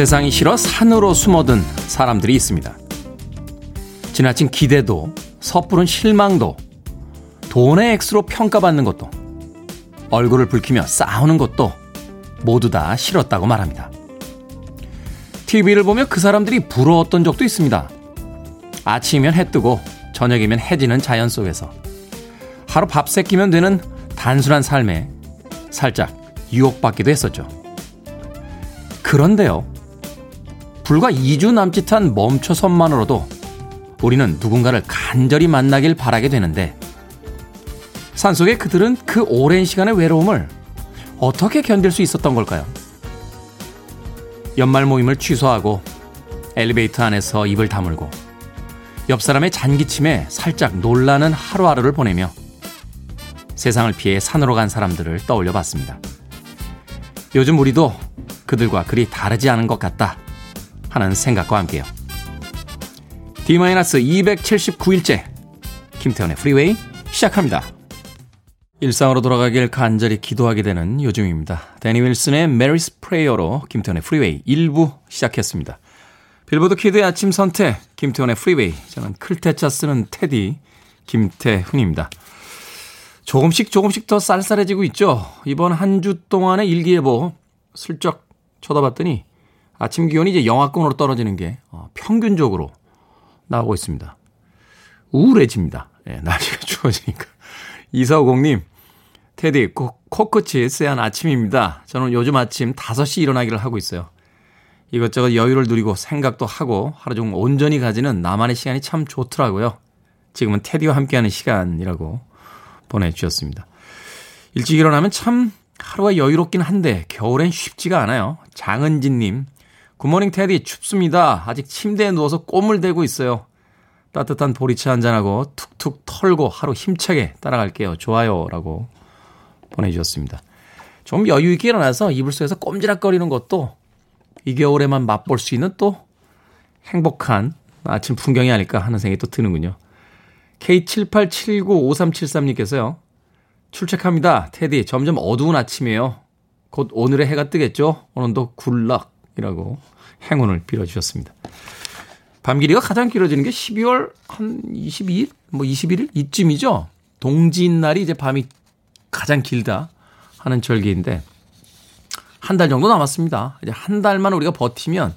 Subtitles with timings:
[0.00, 2.74] 세상이 싫어 산으로 숨어든 사람들이 있습니다.
[4.14, 6.56] 지나친 기대도, 섣부른 실망도,
[7.50, 9.10] 돈의 액수로 평가받는 것도,
[10.08, 11.74] 얼굴을 붉히며 싸우는 것도
[12.44, 13.90] 모두 다 싫었다고 말합니다.
[15.44, 17.90] TV를 보며 그 사람들이 부러웠던 적도 있습니다.
[18.86, 19.80] 아침이면 해 뜨고
[20.14, 21.70] 저녁이면 해지는 자연 속에서
[22.66, 23.78] 하루 밥 새끼면 되는
[24.16, 25.10] 단순한 삶에
[25.70, 26.16] 살짝
[26.50, 27.46] 유혹받기도 했었죠.
[29.02, 29.79] 그런데요.
[30.90, 33.24] 불과 2주 남짓한 멈춰선만으로도
[34.02, 36.76] 우리는 누군가를 간절히 만나길 바라게 되는데
[38.16, 40.48] 산속의 그들은 그 오랜 시간의 외로움을
[41.20, 42.66] 어떻게 견딜 수 있었던 걸까요?
[44.58, 45.80] 연말 모임을 취소하고
[46.56, 48.10] 엘리베이터 안에서 입을 다물고
[49.10, 52.32] 옆 사람의 잔기침에 살짝 놀라는 하루하루를 보내며
[53.54, 56.00] 세상을 피해 산으로 간 사람들을 떠올려 봤습니다.
[57.36, 57.94] 요즘 우리도
[58.44, 60.16] 그들과 그리 다르지 않은 것 같다
[60.90, 61.82] 하는 생각과 함께요.
[63.46, 65.24] D-279일째
[65.98, 66.76] 김태훈의 프리웨이
[67.10, 67.64] 시작합니다.
[68.80, 71.60] 일상으로 돌아가길 간절히 기도하게 되는 요즘입니다.
[71.80, 75.78] Danny Wilson의 Mary's Prayer로 김태훈의 프리웨이 1부 시작했습니다.
[76.46, 80.58] 빌보드 kid의 아침 선택 김태훈의 프리웨이 저는 클테차 쓰는 테디
[81.06, 82.08] 김태훈입니다.
[83.24, 85.26] 조금씩 조금씩 더 쌀쌀해지고 있죠.
[85.44, 87.32] 이번 한 주 동안의 일기예보
[87.74, 88.26] 슬쩍
[88.62, 89.24] 쳐다봤더니
[89.80, 92.70] 아침 기온이 이제 영하권으로 떨어지는 게 어, 평균적으로
[93.48, 94.16] 나오고 있습니다.
[95.10, 95.88] 우울해집니다.
[96.08, 97.24] 예, 날씨가 추워지니까.
[97.90, 98.60] 이사오공님,
[99.36, 101.82] 테디, 코, 코끝이 쎄한 아침입니다.
[101.86, 104.10] 저는 요즘 아침 5시 일어나기를 하고 있어요.
[104.92, 109.78] 이것저것 여유를 누리고 생각도 하고 하루 종일 온전히 가지는 나만의 시간이 참 좋더라고요.
[110.34, 112.20] 지금은 테디와 함께하는 시간이라고
[112.90, 113.66] 보내주셨습니다.
[114.54, 118.36] 일찍 일어나면 참 하루가 여유롭긴 한데 겨울엔 쉽지가 않아요.
[118.52, 119.46] 장은진님,
[120.00, 121.44] 굿모닝 테디 춥습니다.
[121.46, 123.44] 아직 침대에 누워서 꼼을 대고 있어요.
[124.12, 127.96] 따뜻한 보리차 한잔하고 툭툭 털고 하루 힘차게 따라갈게요.
[127.96, 128.46] 좋아요.
[128.50, 128.88] 라고
[129.68, 130.40] 보내주셨습니다.
[131.04, 133.76] 좀 여유있게 일어나서 이불 속에서 꼼지락거리는 것도
[134.46, 135.98] 이 겨울에만 맛볼 수 있는 또
[136.86, 137.52] 행복한
[137.84, 139.76] 아침 풍경이 아닐까 하는 생각이 또 드는군요.
[140.60, 142.96] K78795373님께서요.
[143.70, 144.48] 출첵합니다.
[144.52, 146.16] 테디, 점점 어두운 아침이에요.
[146.70, 148.06] 곧 오늘의 해가 뜨겠죠?
[148.14, 149.89] 오늘도 굴락이라고
[150.30, 151.32] 행운을 빌어주셨습니다.
[152.42, 155.30] 밤 길이가 가장 길어지는 게 12월 한 22일?
[155.50, 156.08] 뭐 21일?
[156.14, 156.88] 이쯤이죠?
[157.20, 158.46] 동지인 날이 이제 밤이
[159.10, 159.90] 가장 길다
[160.38, 161.22] 하는 절기인데,
[162.40, 163.58] 한 달 정도 남았습니다.
[163.62, 165.14] 이제 한 달만 우리가 버티면,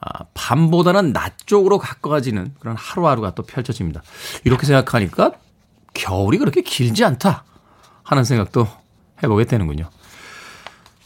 [0.00, 4.02] 아, 밤보다는 낮 쪽으로 가까워지는 그런 하루하루가 또 펼쳐집니다.
[4.44, 5.32] 이렇게 생각하니까
[5.94, 7.44] 겨울이 그렇게 길지 않다
[8.02, 8.66] 하는 생각도
[9.22, 9.90] 해보게 되는군요.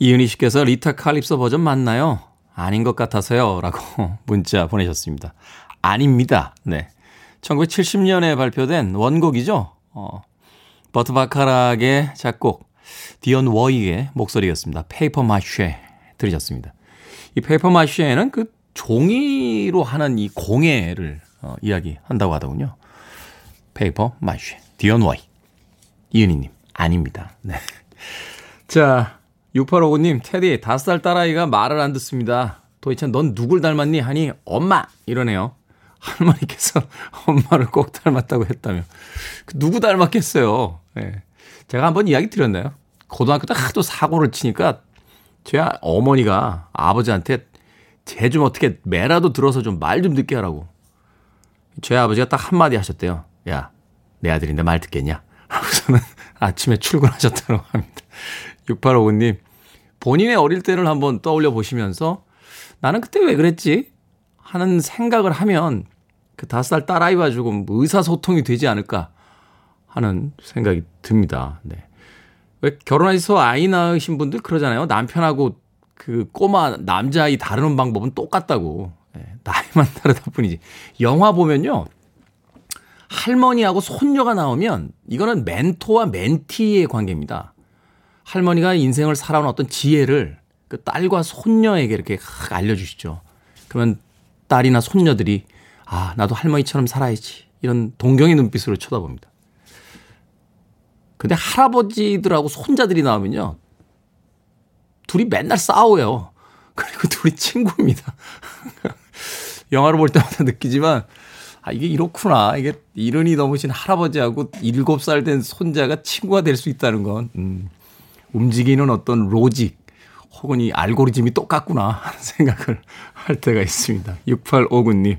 [0.00, 2.20] 이은희 씨께서 리타 칼립소 버전 맞나요?
[2.54, 3.60] 아닌 것 같아서요.
[3.60, 3.78] 라고
[4.26, 5.34] 문자 보내셨습니다.
[5.82, 6.54] 아닙니다.
[6.62, 6.88] 네.
[7.40, 9.72] 1970년에 발표된 원곡이죠.
[9.92, 10.22] 어,
[10.92, 12.68] 버트 바카락의 작곡,
[13.20, 14.84] 디온 워윅의 목소리였습니다.
[14.88, 15.78] Paper Mache
[16.16, 16.74] 들으셨습니다.
[17.36, 22.76] 이 Paper Mache는 그 종이로 하는 이 공예를 어, 이야기한다고 하더군요.
[23.74, 25.18] Paper Mache, 디온 워윅.
[26.10, 27.32] 이은희님, 아닙니다.
[27.42, 27.54] 네.
[28.66, 29.17] 자,
[29.64, 32.62] 6859님, 테디, 다섯 살 딸아이가 말을 안 듣습니다.
[32.80, 34.00] 도대체 넌 누굴 닮았니?
[34.00, 34.84] 하니, 엄마!
[35.06, 35.54] 이러네요.
[35.98, 36.80] 할머니께서
[37.26, 38.82] 엄마를 꼭 닮았다고 했다며.
[39.46, 40.78] 그 누구 닮았겠어요?
[40.94, 41.22] 네.
[41.66, 42.72] 제가 한번 이야기 드렸나요?
[43.08, 44.80] 고등학교 때 하도 사고를 치니까
[45.44, 47.46] 제 어머니가 아버지한테
[48.04, 50.68] 쟤좀 어떻게 매라도 들어서 좀말좀 듣게 하라고.
[51.82, 53.24] 제 아버지가 딱 한마디 하셨대요.
[53.48, 53.70] 야,
[54.20, 55.22] 내 아들인데 말 듣겠냐?
[55.48, 56.00] 하고서는
[56.38, 58.02] 아침에 출근하셨다고 합니다.
[58.68, 59.38] 6859님,
[60.00, 62.24] 본인의 어릴 때를 한번 떠올려 보시면서
[62.80, 63.90] 나는 그때 왜 그랬지?
[64.38, 65.84] 하는 생각을 하면
[66.36, 69.10] 그 다섯 살 딸아이와 조금 의사소통이 되지 않을까
[69.86, 71.60] 하는 생각이 듭니다.
[71.62, 71.84] 네.
[72.60, 74.86] 왜 결혼해서 아이 낳으신 분들 그러잖아요.
[74.86, 75.56] 남편하고
[75.94, 78.92] 그 꼬마 남자아이 다루는 방법은 똑같다고.
[79.14, 79.26] 네.
[79.42, 80.60] 나이만 다르다 뿐이지.
[81.00, 81.86] 영화 보면요.
[83.08, 87.54] 할머니하고 손녀가 나오면 이거는 멘토와 멘티의 관계입니다.
[88.28, 90.38] 할머니가 인생을 살아온 어떤 지혜를
[90.68, 92.18] 그 딸과 손녀에게 이렇게
[92.50, 93.22] 알려주시죠.
[93.68, 93.98] 그러면
[94.48, 95.46] 딸이나 손녀들이
[95.86, 97.44] 아, 나도 할머니처럼 살아야지.
[97.62, 99.30] 이런 동경의 눈빛으로 쳐다봅니다.
[101.16, 103.56] 근데 할아버지들하고 손자들이 나오면요.
[105.06, 106.30] 둘이 맨날 싸워요.
[106.74, 108.14] 그리고 둘이 친구입니다.
[109.72, 111.06] 영화를 볼 때마다 느끼지만
[111.62, 112.58] 아, 이게 이렇구나.
[112.58, 117.70] 이게 이른이 넘으신 할아버지하고 7살 된 손자가 친구가 될 수 있다는 건, 음,
[118.32, 119.78] 움직이는 어떤 로직,
[120.42, 122.80] 혹은 이 알고리즘이 똑같구나 하는 생각을
[123.12, 124.16] 할 때가 있습니다.
[124.28, 125.18] 6859님.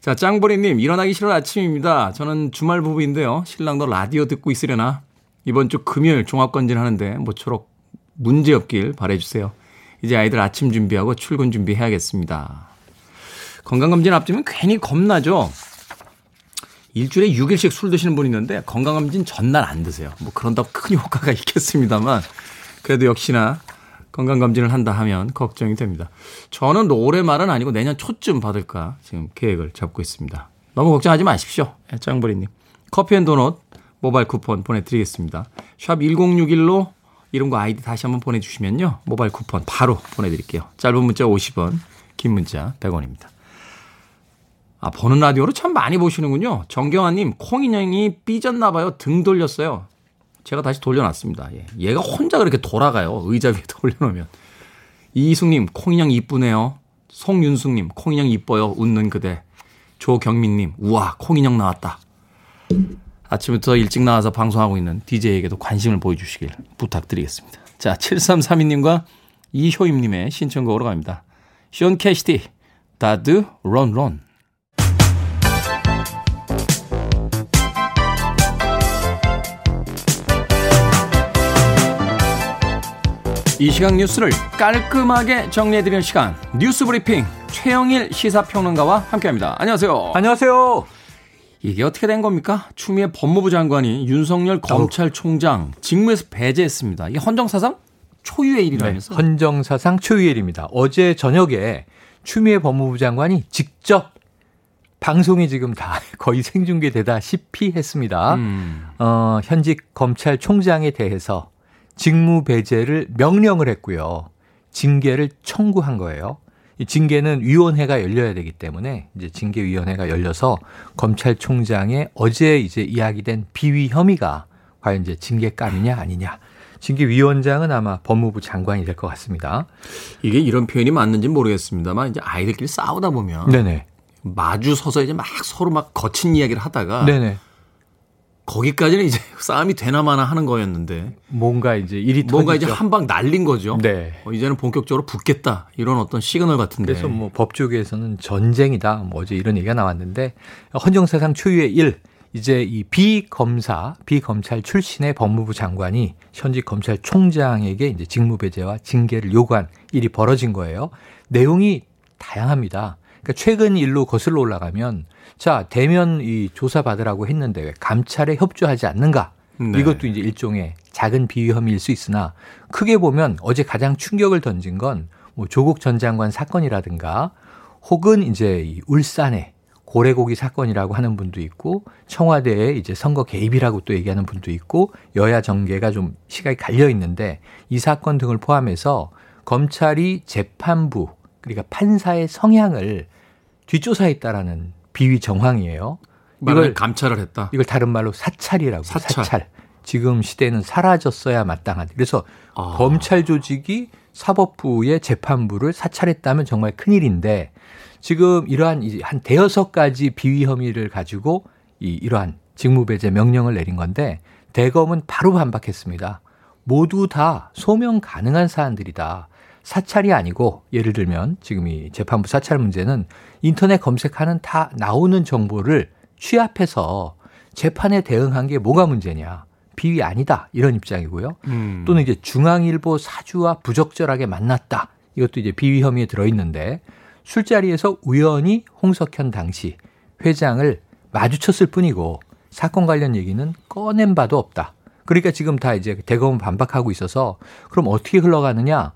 [0.00, 2.12] 자, 짱보리님, 일어나기 싫은 아침입니다.
[2.12, 3.44] 저는 주말 부부인데요.
[3.46, 5.02] 신랑도 라디오 듣고 있으려나?
[5.44, 7.70] 이번 주 금요일 종합건진 하는데 모쪼록
[8.14, 9.52] 문제 없길 바래주세요.
[10.02, 12.68] 이제 아이들 아침 준비하고 출근 준비해야겠습니다.
[13.64, 15.50] 건강검진 앞두면 괜히 겁나죠.
[16.96, 20.10] 일주일에 6일씩 술 드시는 분이 있는데 건강검진 전날 안 드세요.
[20.18, 22.22] 뭐 그런다고 큰 효과가 있겠습니다만
[22.80, 23.60] 그래도 역시나
[24.12, 26.08] 건강검진을 한다 하면 걱정이 됩니다.
[26.48, 30.48] 저는 올해 말은 아니고 내년 초쯤 받을까 지금 계획을 잡고 있습니다.
[30.72, 31.74] 너무 걱정하지 마십시오.
[31.92, 32.48] 예, 짱버리님.
[32.90, 33.60] 커피 and 도넛
[34.00, 35.44] 모바일 쿠폰 보내드리겠습니다.
[35.78, 36.92] 샵 1061로
[37.30, 39.00] 이름과 아이디 다시 한번 보내주시면요.
[39.04, 40.62] 모바일 쿠폰 바로 보내드릴게요.
[40.78, 41.78] 짧은 문자 50원,
[42.16, 43.35] 긴 문자 100원입니다.
[44.78, 46.64] 아, 보는 라디오로 참 많이 보시는군요.
[46.68, 48.98] 정경아님, 콩인형이 삐졌나봐요.
[48.98, 49.86] 등 돌렸어요.
[50.44, 51.50] 제가 다시 돌려놨습니다.
[51.54, 51.66] 예.
[51.78, 53.22] 얘가 혼자 그렇게 돌아가요.
[53.24, 54.28] 의자 위에 돌려놓으면.
[55.14, 56.78] 이희숙님, 콩인형 이쁘네요.
[57.08, 58.74] 송윤숙님, 콩인형 이뻐요.
[58.76, 59.42] 웃는 그대.
[59.98, 61.98] 조경민님, 우와, 콩인형 나왔다.
[63.28, 67.60] 아침부터 일찍 나와서 방송하고 있는 DJ에게도 관심을 보여주시길 부탁드리겠습니다.
[67.78, 69.04] 자, 7332님과
[69.52, 71.24] 이효임님의 신청곡으로 갑니다.
[71.70, 72.42] Shaun Cassidy,
[72.98, 74.25] Da Doo Ron Ron.
[83.58, 89.56] 이 시각 뉴스를 깔끔하게 정리해드리는 시간 뉴스 브리핑 최영일 시사평론가와 함께합니다.
[89.58, 90.12] 안녕하세요.
[90.14, 90.84] 안녕하세요.
[91.62, 92.68] 이게 어떻게 된 겁니까?
[92.74, 97.08] 추미애 법무부 장관이 윤석열 검찰총장 직무에서 배제했습니다.
[97.08, 97.76] 이게 헌정사상
[98.22, 99.14] 초유의 일이라면서?
[99.14, 100.68] 네, 헌정사상 초유의 일입니다.
[100.70, 101.86] 어제 저녁에
[102.24, 104.10] 추미애 법무부 장관이 직접
[105.00, 108.34] 방송이 지금 다 거의 생중계되다시피 했습니다.
[108.34, 108.86] 음.
[108.98, 111.50] 어, 현직 검찰총장에 대해서
[111.96, 114.28] 직무 배제를 명령을 했고요.
[114.70, 116.36] 징계를 청구한 거예요.
[116.78, 120.58] 이 징계는 위원회가 열려야 되기 때문에 이제 징계위원회가 열려서
[120.98, 124.44] 검찰총장의 어제 이제 이야기된 비위 혐의가
[124.82, 126.38] 과연 이제 징계감이냐 아니냐.
[126.80, 129.66] 징계위원장은 아마 법무부 장관이 될 것 같습니다.
[130.22, 133.86] 이게 이런 표현이 맞는지 모르겠습니다만 이제 아이들끼리 싸우다 보면 네네.
[134.20, 137.38] 마주 서서 이제 막 서로 막 거친 이야기를 하다가 네네.
[138.46, 142.66] 거기까지는 이제 싸움이 되나 마나 하는 거였는데 뭔가 이제 일이 뭔가 터지죠.
[142.66, 143.76] 이제 한 방 날린 거죠.
[143.82, 144.12] 네.
[144.24, 146.92] 어, 이제는 본격적으로 붙겠다 이런 어떤 시그널 같은데.
[146.92, 148.98] 그래서 뭐 법조계에서는 전쟁이다.
[149.08, 150.34] 뭐 어제 이런 얘기가 나왔는데
[150.84, 152.00] 헌정사상 초유의 일
[152.32, 160.52] 이제 이 비검사, 비검찰 출신의 법무부 장관이 현직 검찰총장에게 이제 직무배제와 징계를 요구한 일이 벌어진
[160.52, 160.90] 거예요.
[161.28, 161.82] 내용이
[162.18, 162.98] 다양합니다.
[163.22, 165.06] 그러니까 최근 일로 거슬러 올라가면
[165.38, 169.32] 자, 대면 이 조사 받으라고 했는데 왜 감찰에 협조하지 않는가?
[169.58, 169.78] 네.
[169.78, 172.34] 이것도 이제 일종의 작은 비위 혐의일 수 있으나
[172.70, 177.30] 크게 보면 어제 가장 충격을 던진 건 뭐 조국 전 장관 사건이라든가
[177.90, 179.52] 혹은 이제 이 울산의
[179.84, 185.92] 고래고기 사건이라고 하는 분도 있고 청와대에 이제 선거 개입이라고 또 얘기하는 분도 있고 여야 정계가
[185.92, 187.38] 좀 시각이 갈려 있는데
[187.68, 189.12] 이 사건 등을 포함해서
[189.44, 191.10] 검찰이 재판부
[191.42, 193.06] 그러니까 판사의 성향을
[193.66, 195.98] 뒷조사했다라는 비위 정황이에요.
[196.40, 197.50] 이걸 감찰을 했다.
[197.52, 199.24] 이걸 다른 말로 사찰이라고 사찰.
[199.24, 199.48] 사찰.
[199.82, 201.92] 지금 시대는 사라졌어야 마땅하다.
[201.94, 202.24] 그래서
[202.54, 202.76] 아.
[202.78, 207.52] 검찰 조직이 사법부의 재판부를 사찰했다면 정말 큰일인데
[208.00, 211.44] 지금 이러한 한 대여섯 가지 비위 혐의를 가지고
[211.78, 214.20] 이 이러한 직무배제 명령을 내린 건데
[214.54, 216.22] 대검은 바로 반박했습니다.
[216.64, 219.28] 모두 다 소명 가능한 사안들이다.
[219.66, 223.04] 사찰이 아니고 예를 들면 지금 이 재판부 사찰 문제는
[223.42, 227.16] 인터넷 검색하는 다 나오는 정보를 취합해서
[227.52, 229.44] 재판에 대응한 게 뭐가 문제냐.
[229.74, 230.48] 비위 아니다.
[230.52, 231.36] 이런 입장이고요.
[231.48, 231.82] 음.
[231.84, 234.90] 또는 이제 중앙일보 사주와 부적절하게 만났다.
[235.16, 236.80] 이것도 이제 비위 혐의에 들어있는데
[237.24, 239.78] 술자리에서 우연히 홍석현 당시
[240.24, 240.80] 회장을
[241.10, 242.20] 마주쳤을 뿐이고
[242.50, 244.74] 사건 관련 얘기는 꺼낸 바도 없다.
[245.06, 248.92] 그러니까 지금 다 이제 대검은 반박하고 있어서 그럼 어떻게 흘러가느냐?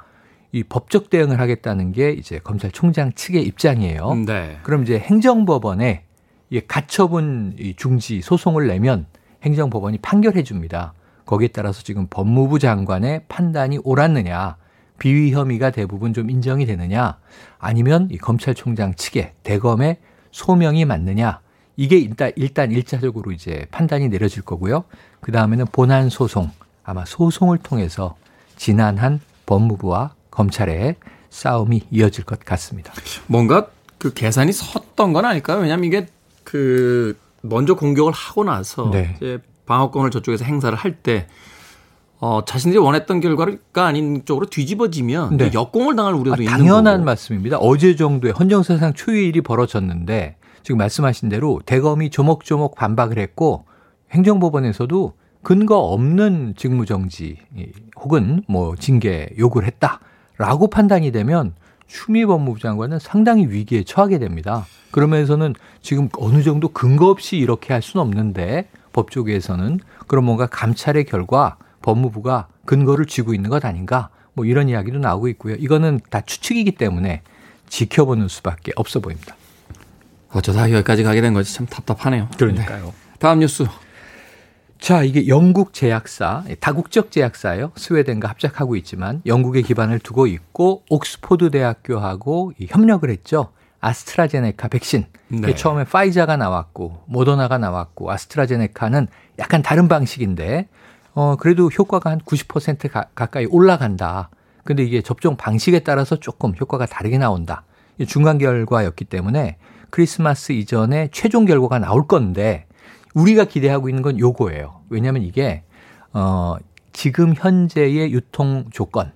[0.53, 4.15] 이 법적 대응을 하겠다는 게 이제 검찰총장 측의 입장이에요.
[4.27, 4.59] 네.
[4.63, 6.05] 그럼 이제 행정법원에
[6.51, 9.07] 이 가처분 이 중지 소송을 내면
[9.45, 10.93] 행정법원이 판결해 줍니다.
[11.25, 14.57] 거기에 따라서 지금 법무부 장관의 판단이 옳았느냐,
[14.99, 17.19] 비위 혐의가 대부분 좀 인정이 되느냐,
[17.59, 19.99] 아니면 이 검찰총장 측의 대검의
[20.33, 21.41] 소명이 맞느냐,
[21.77, 24.85] 이게 일단 일단 일차적으로 이제 판단이 내려질 거고요.
[25.21, 26.51] 그 다음에는 본안 소송,
[26.83, 28.17] 아마 소송을 통해서
[28.57, 30.97] 지난한 법무부와 검찰의
[31.31, 32.93] 싸움이 이어질 것 같습니다.
[33.27, 33.69] 뭔가
[33.99, 35.59] 그 계산이 섰던 건 아닐까요?
[35.61, 36.07] 왜냐하면 이게
[36.45, 39.15] 그 먼저 공격을 하고 나서 네.
[39.17, 41.27] 이제 방어권을 저쪽에서 행사를 할때
[42.19, 45.51] 어, 자신들이 원했던 결과가 아닌 쪽으로 뒤집어지면 네.
[45.55, 47.05] 역공을 당할 우려도 아, 있는 당연한 거고.
[47.07, 47.59] 말씀입니다.
[47.59, 53.65] 어제 정도에 헌정사상 초유의 일이 벌어졌는데 지금 말씀하신 대로 대검이 조목조목 반박을 했고
[54.11, 57.39] 행정법원에서도 근거 없는 직무정지
[57.97, 60.01] 혹은 뭐 징계 요구를 했다
[60.41, 61.53] 라고 판단이 되면
[61.87, 64.65] 추미 법무부 장관은 상당히 위기에 처하게 됩니다.
[64.91, 71.59] 그러면서는 지금 어느 정도 근거 없이 이렇게 할 수는 없는데 법조계에서는 그럼 뭔가 감찰의 결과
[71.83, 75.57] 법무부가 근거를 쥐고 있는 것 아닌가 뭐 이런 이야기도 나오고 있고요.
[75.57, 77.21] 이거는 다 추측이기 때문에
[77.69, 79.37] 지켜보는 수밖에 없어 보입니다.
[80.33, 82.29] 어쩌다 여기까지 가게 된 거지 참 답답하네요.
[82.87, 83.19] 네.
[83.19, 83.67] 다음 뉴스.
[84.81, 87.73] 자, 이게 영국 제약사, 다국적 제약사예요.
[87.77, 93.53] 스웨덴과 합작하고 있지만 영국에 기반을 두고 있고 옥스포드 대학교하고 협력을 했죠.
[93.81, 95.05] 아스트라제네카 백신.
[95.29, 95.55] 네.
[95.55, 99.09] 처음에 파이자가 나왔고 모더나가 나왔고 아스트라제네카는
[99.39, 100.69] 약간 다른 방식인데
[101.13, 104.31] 어 그래도 효과가 한 90% 가, 가까이 올라간다.
[104.65, 107.65] 근데 이게 접종 방식에 따라서 조금 효과가 다르게 나온다.
[107.99, 109.57] 이 중간 결과였기 때문에
[109.91, 112.67] 크리스마스 이전에 최종 결과가 나올 건데
[113.15, 114.81] 우리가 기대하고 있는 건 요거예요.
[114.89, 115.63] 왜냐하면 이게
[116.13, 116.57] 어
[116.93, 119.13] 지금 현재의 유통 조건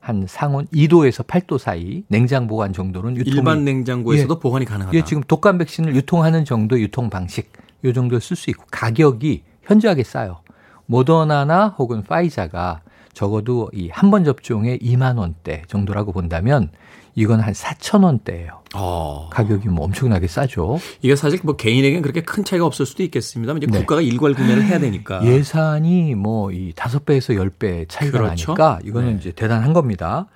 [0.00, 4.38] 한 상온 2도에서 8도 사이 냉장 보관 정도는 유통이 일반 냉장고에서도 예.
[4.40, 4.96] 보관이 가능하다.
[4.96, 7.52] 이게 지금 독감 백신을 유통하는 정도의 유통 방식
[7.84, 10.40] 요 정도 쓸 수 있고 가격이 현저하게 싸요.
[10.86, 16.70] 모더나나 혹은 파이자가 적어도 이 한 번 접종에 2만 원대 정도라고 본다면
[17.16, 18.60] 이건 한 4천 원대예요.
[18.74, 19.28] 어.
[19.32, 20.78] 가격이 뭐 엄청나게 싸죠.
[21.02, 23.78] 이게 사실 뭐 개인에게는 그렇게 큰 차이가 없을 수도 있겠습니다만 이제 네.
[23.78, 25.24] 국가가 일괄 구매를 해야 되니까.
[25.24, 28.52] 예산이 뭐 이 다섯 배에서 열 배 차이가 그렇죠.
[28.54, 29.18] 나니까 이거는 네.
[29.18, 30.26] 이제 대단한 겁니다.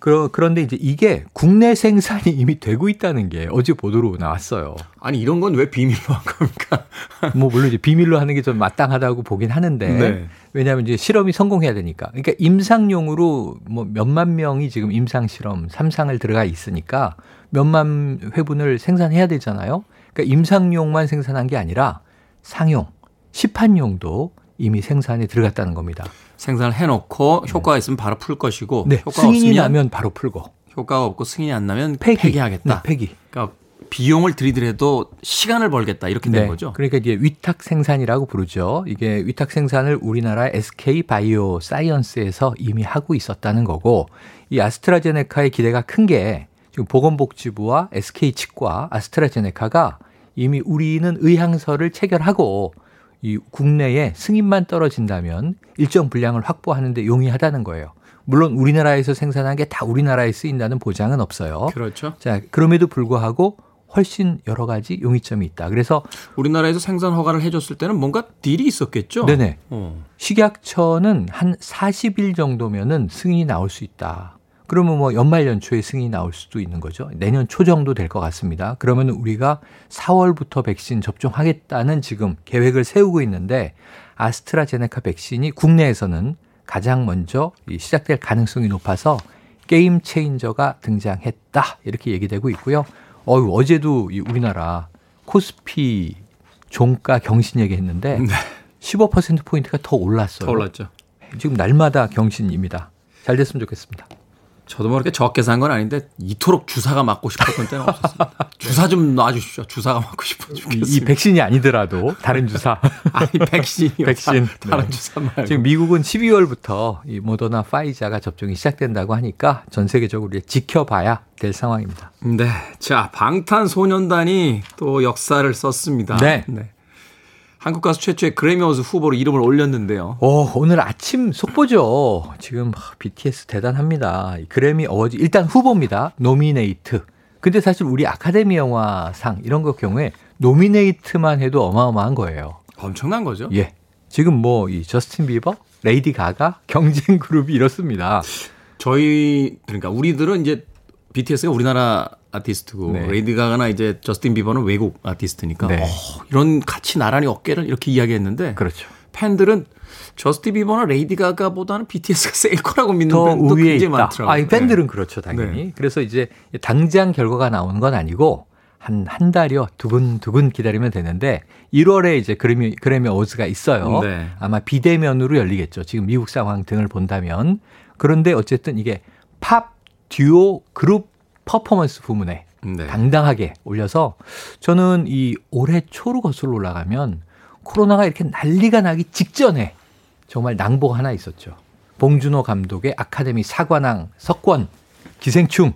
[0.00, 4.74] 그러, 그런데 이제 이게 국내 생산이 이미 되고 있다는 게 어제 보도로 나왔어요.
[4.98, 6.86] 아니 이런 건 왜 비밀로 한 겁니까?
[7.36, 10.26] 뭐 물론 이제 비밀로 하는 게 좀 마땅하다고 보긴 하는데 네.
[10.54, 12.06] 왜냐하면 이제 실험이 성공해야 되니까.
[12.08, 17.16] 그러니까 임상용으로 뭐 몇만 명이 지금 임상 실험 3상을 들어가 있으니까
[17.50, 19.84] 몇만 회분을 생산해야 되잖아요.
[20.14, 22.00] 그러니까 임상용만 생산한 게 아니라
[22.42, 22.86] 상용,
[23.32, 26.04] 시판용도 이미 생산에 들어갔다는 겁니다.
[26.36, 30.44] 생산을 해놓고 효과가 있으면 바로 풀 것이고 네, 효과가 승인이 없으면 나면 바로 풀고
[30.76, 32.20] 효과가 없고 승인이 안 나면 폐기.
[32.22, 32.82] 폐기 하겠다.
[32.82, 33.10] 네, 폐기.
[33.30, 33.54] 그러니까
[33.88, 36.72] 비용을 들이더라도 시간을 벌겠다 이렇게 된 거죠.
[36.74, 38.84] 그러니까 이제 위탁 생산이라고 부르죠.
[38.86, 44.06] 이게 위탁 생산을 우리나라 SK 바이오 사이언스에서 이미 하고 있었다는 거고
[44.50, 49.98] 이 아스트라제네카의 기대가 큰 게 지금 보건복지부와 SK 측과 아스트라제네카가
[50.36, 52.74] 이미 우리는 의향서를 체결하고
[53.22, 57.92] 이 국내에 승인만 떨어진다면 일정 분량을 확보하는 데 용이하다는 거예요.
[58.24, 61.68] 물론 우리나라에서 생산한 게 다 우리나라에 쓰인다는 보장은 없어요.
[61.74, 62.14] 그렇죠.
[62.18, 63.56] 자, 그럼에도 불구하고
[63.96, 65.68] 훨씬 여러 가지 용이점이 있다.
[65.68, 66.02] 그래서
[66.36, 69.26] 우리나라에서 생산 허가를 해줬을 때는 뭔가 딜이 있었겠죠.
[69.26, 69.58] 네네.
[69.70, 70.04] 어.
[70.16, 74.38] 식약처는 한 40일 정도면은 승인이 나올 수 있다.
[74.70, 77.10] 그러면 뭐 연말 연초에 승인이 나올 수도 있는 거죠.
[77.16, 78.76] 내년 초 정도 될 것 같습니다.
[78.78, 79.58] 그러면 우리가
[79.88, 83.74] 4월부터 백신 접종하겠다는 지금 계획을 세우고 있는데
[84.14, 86.36] 아스트라제네카 백신이 국내에서는
[86.66, 89.18] 가장 먼저 이 시작될 가능성이 높아서
[89.66, 91.78] game changer가 등장했다.
[91.82, 92.84] 이렇게 얘기되고 있고요.
[93.26, 94.86] 어유 어제도 이 우리나라
[95.24, 96.14] 코스피
[96.68, 98.26] 종가 경신 얘기했는데 네.
[98.78, 100.46] 15% 포인트가 더 올랐어요.
[100.46, 100.86] 더 올랐죠.
[101.38, 102.92] 지금 날마다 경신입니다.
[103.24, 104.06] 잘 됐으면 좋겠습니다.
[104.70, 108.32] 저도 뭐 이렇게 적게 산 건 아닌데 이토록 주사가 맞고 싶었던 때는 없었습니다.
[108.58, 109.64] 주사 좀 놔주십시오.
[109.64, 110.88] 주사가 맞고 싶어 이, 죽겠습니다.
[110.96, 112.80] 이 백신이 아니더라도 다른 주사.
[113.12, 114.06] 아니 백신이요.
[114.06, 114.48] 백신.
[114.60, 114.90] 다 른 네.
[114.90, 115.44] 주사 말고.
[115.46, 122.12] 지금 미국은 12월부터 이 모더나 화이자가 접종이 시작된다고 하니까 전 세계적으로 지켜봐야 될 상황입니다.
[122.20, 122.48] 네.
[122.78, 126.16] 자, 방탄소년단이 또 역사를 썼습니다.
[126.18, 126.44] 네.
[127.62, 130.16] 한국 가수 최초의 그래미 어워즈 후보로 이름을 올렸는데요.
[130.20, 132.32] 오, 오늘 아침 속보죠.
[132.38, 134.38] 지금 하, BTS 대단합니다.
[134.38, 136.14] 이 그래미 어워즈 일단 후보입니다.
[136.16, 137.04] nominate.
[137.40, 142.60] 근데 사실 우리 아카데미 영화상 이런 것 경우에 nominate만 해도 어마어마한 거예요.
[142.78, 143.50] 엄청난 거죠.
[143.52, 143.74] 예.
[144.08, 148.22] 지금 뭐 이 저스틴 비버, 레이디 가가 경쟁 그룹이 이렇습니다.
[148.78, 150.64] 저희 그러니까 우리들은 이제
[151.12, 153.06] BTS가 우리나라 아티스트고 네.
[153.06, 155.82] 레이디 가가나 이제 저스틴 비버는 외국 아티스트니까 네.
[155.82, 155.86] 어,
[156.30, 158.88] 이런 같이 나란히 어깨를 이렇게 이야기했는데 그렇죠.
[159.12, 159.66] 팬들은
[160.16, 163.88] 저스틴 비버나 레이디 가가보다는 BTS가 세일 거라고 믿는 더 팬도 굉장히 있다.
[163.90, 164.28] 많더라고요.
[164.32, 165.64] 아, 이 팬들은 그렇죠, 당연히.
[165.66, 165.72] 네.
[165.76, 166.28] 그래서 이제
[166.60, 168.46] 당장 결과가 나오는 건 아니고
[168.78, 171.42] 한 한 달여 두근두근 기다리면 되는데
[171.74, 174.00] 1월에 이제 그래미 그래미 어워즈가 있어요.
[174.00, 174.28] 네.
[174.38, 175.84] 아마 비대면으로 열리겠죠.
[175.84, 177.60] 지금 미국 상황 등을 본다면.
[177.98, 179.02] 그런데 어쨌든 이게
[179.40, 179.74] 팝
[180.08, 181.09] 듀오 그룹
[181.50, 182.86] 퍼포먼스 부문에 네.
[182.86, 184.14] 당당하게 올려서
[184.60, 187.22] 저는 이 올해 초로 거슬러 올라가면
[187.64, 189.74] 코로나가 이렇게 난리가 나기 직전에
[190.28, 191.56] 정말 낭보가 하나 있었죠.
[191.98, 194.68] 봉준호 감독의 아카데미 사관왕 석권
[195.18, 195.72] 기생충.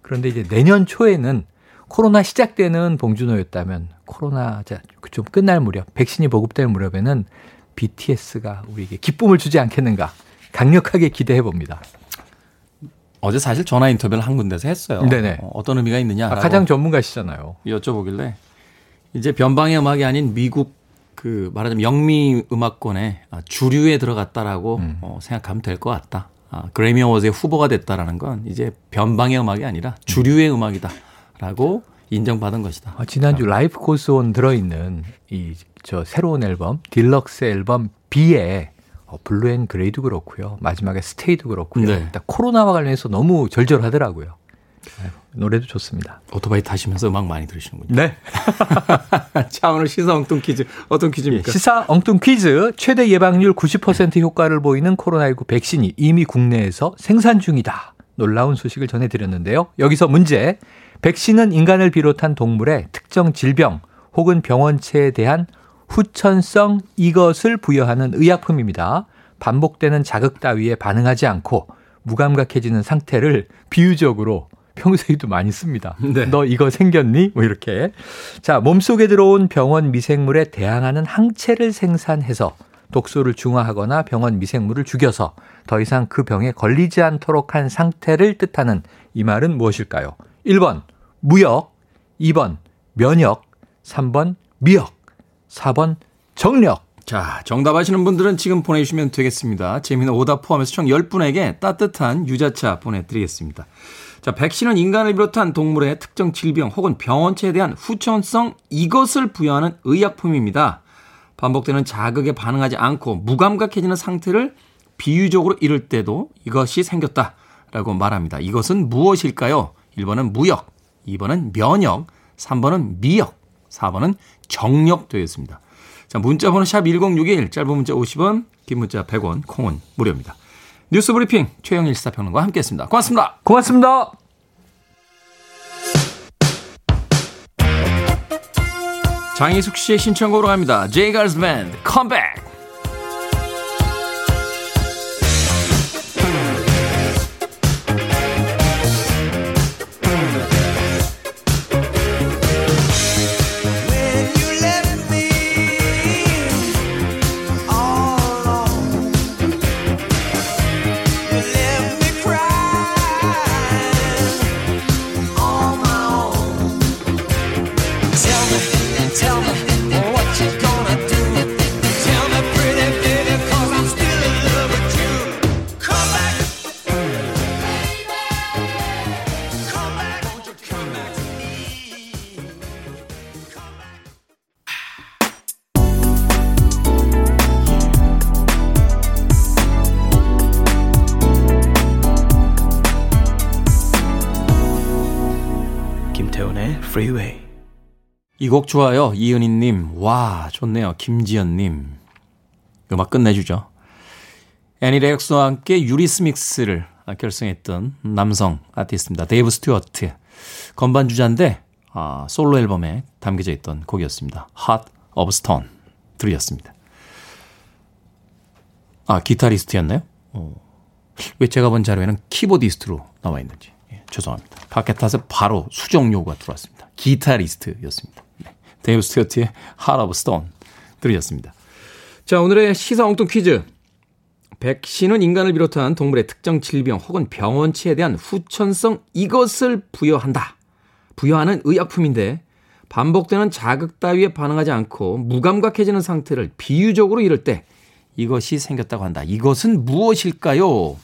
[0.00, 1.44] 그런데 이제 내년 초에는
[1.88, 4.62] 코로나 시작되는 봉준호였다면 코로나
[5.10, 7.26] 좀 끝날 무렵, 백신이 보급될 무렵에는
[7.76, 10.12] BTS가 우리에게 기쁨을 주지 않겠는가
[10.52, 11.82] 강력하게 기대해 봅니다.
[13.20, 15.02] 어제 사실 전화 인터뷰를 한 군데서 했어요.
[15.02, 15.38] 네네.
[15.42, 17.56] 어, 떤 의미가 있느냐 아, 가장 전문가시잖아요.
[17.66, 18.34] 여쭤보길래
[19.14, 20.74] 이제 변방의 음악이 아닌 미국
[21.14, 24.98] 그 말하자면 영미 음악권의 아, 주류에 들어갔다라고 음.
[25.02, 26.28] 어, 생각하면 될 것 같다.
[26.50, 32.94] 아, 그래미 어워즈의 후보가 됐다라는 건 이제 변방의 음악이 아니라 주류의 음 악이다라고 인정받은 것이다.
[32.96, 38.70] 아, 지난주 Life Goes On 들어있는 이 저 새로운 앨범 딜럭스 앨범 BE에
[39.10, 40.56] 어, Blue and Grey도 그렇고요.
[40.60, 41.86] 마지막에 Stay도 그렇고요.
[41.86, 41.94] 네.
[41.94, 44.34] 일단 코로나와 관련해서 너무 절절하더라고요.
[45.02, 46.20] 아유, 노래도 좋습니다.
[46.32, 47.94] 오토바이 타시면서 음악 많이 들으시는군요.
[47.94, 48.16] 네.
[49.50, 51.50] 자, 오늘 시사 엉뚱 퀴즈 어떤 퀴즈입니까?
[51.50, 57.94] 시사 엉뚱 퀴즈 최대 예방률 90% 효과를 보이는 코로나19 백신이 이미 국내에서 생산 중이다.
[58.14, 59.68] 놀라운 소식을 전해드렸는데요.
[59.78, 60.58] 여기서 문제.
[61.02, 63.80] 백신은 인간을 비롯한 동물의 특정 질병
[64.14, 65.46] 혹은 병원체에 대한
[65.90, 69.06] 후천성 이것을 부여하는 의약품입니다.
[69.40, 71.66] 반복되는 자극 따위에 반응하지 않고
[72.02, 75.96] 무감각해지는 상태를 비유적으로 평소에도 많이 씁니다.
[76.00, 76.26] 네.
[76.26, 77.32] 너 이거 생겼니?
[77.34, 77.92] 뭐 이렇게.
[78.40, 82.56] 자, 몸속에 들어온 병원 미생물에 대항하는 항체를 생산해서
[82.92, 85.34] 독소를 중화하거나 병원 미생물을 죽여서
[85.66, 88.82] 더 이상 그 병에 걸리지 않도록 한 상태를 뜻하는
[89.14, 90.16] 이 말은 무엇일까요?
[90.46, 90.82] 1번
[91.20, 91.76] 무역,
[92.20, 92.56] 2번
[92.94, 93.42] 면역,
[93.84, 94.92] 3번 미역,
[95.50, 95.96] 4번
[96.34, 96.84] 정력.
[97.04, 99.82] 자, 정답 아시는 분들은 지금 보내주시면 되겠습니다.
[99.82, 103.66] 재미있는 오답 포함해서 총 10분에게 따뜻한 유자차 보내드리겠습니다.
[104.20, 110.82] 자, 백신은 인간을 비롯한 동물의 특정 질병 혹은 병원체에 대한 후천성 이것을 부여하는 의약품입니다.
[111.36, 114.54] 반복되는 자극에 반응하지 않고 무감각해지는 상태를
[114.98, 118.38] 비유적으로 이를 때도 이것이 생겼다라고 말합니다.
[118.38, 119.72] 이것은 무엇일까요?
[119.96, 120.70] 1번은 무역,
[121.08, 123.39] 2번은 면역, 3번은 미역,
[123.70, 124.14] 4번은
[124.48, 125.60] 정력 되겠습니다.
[126.08, 130.34] 자, 문자 번호 샵 1061, 짧은 문자 50원, 긴 문자 100원, 콩은 무료입니다.
[130.90, 132.86] 뉴스 브리핑 최영일 시사평론가와 함께했습니다.
[132.88, 133.38] 고맙습니다.
[133.44, 134.12] 고맙습니다.
[139.38, 140.86] 장희숙 씨의 신청곡으로 갑니다.
[140.88, 142.49] 제이 가일스 밴드 Come Back.
[198.40, 199.12] 이 곡 좋아요.
[199.14, 199.98] 이은희님.
[200.02, 200.94] 와, 좋네요.
[200.96, 201.94] 김지연님.
[202.92, 203.68] 음악 끝내주죠.
[204.80, 206.86] 애니 레녹스와 함께 유리스믹스를
[207.18, 209.26] 결성했던 남성 아티스트입니다.
[209.26, 210.12] 데이브 스튜어트.
[210.74, 214.48] 건반 주자인데, 아, 솔로 앨범에 담겨져 있던 곡이었습니다.
[214.58, 215.66] Heart of Stone.
[216.16, 216.72] 들으셨습니다.
[219.06, 220.00] 아, 기타리스트였나요?
[220.32, 220.54] 어.
[221.40, 223.72] 왜 제가 본 자료에는 키보디스트로 나와 있는지.
[223.92, 224.56] 예, 죄송합니다.
[224.70, 226.88] 파켓탓에 바로 수정 요구가 들어왔습니다.
[226.96, 228.22] 기타리스트였습니다.
[228.82, 228.92] 네.
[228.92, 230.46] 데이브 스튜어트의 Heart of Stone
[231.00, 231.54] 들으셨습니다.
[232.24, 233.62] 자, 오늘의 시사 엉뚱 퀴즈.
[234.60, 240.56] 백신은 인간을 비롯한 동물의 특정 질병 혹은 병원체에 대한 후천성 이것을 부여한다.
[241.16, 242.42] 부여하는 의약품인데
[242.90, 247.64] 반복되는 자극 따위에 반응하지 않고 무감각해지는 상태를 비유적으로 이를 때
[248.16, 249.22] 이것이 생겼다고 한다.
[249.22, 250.96] 이것은 무엇일까요?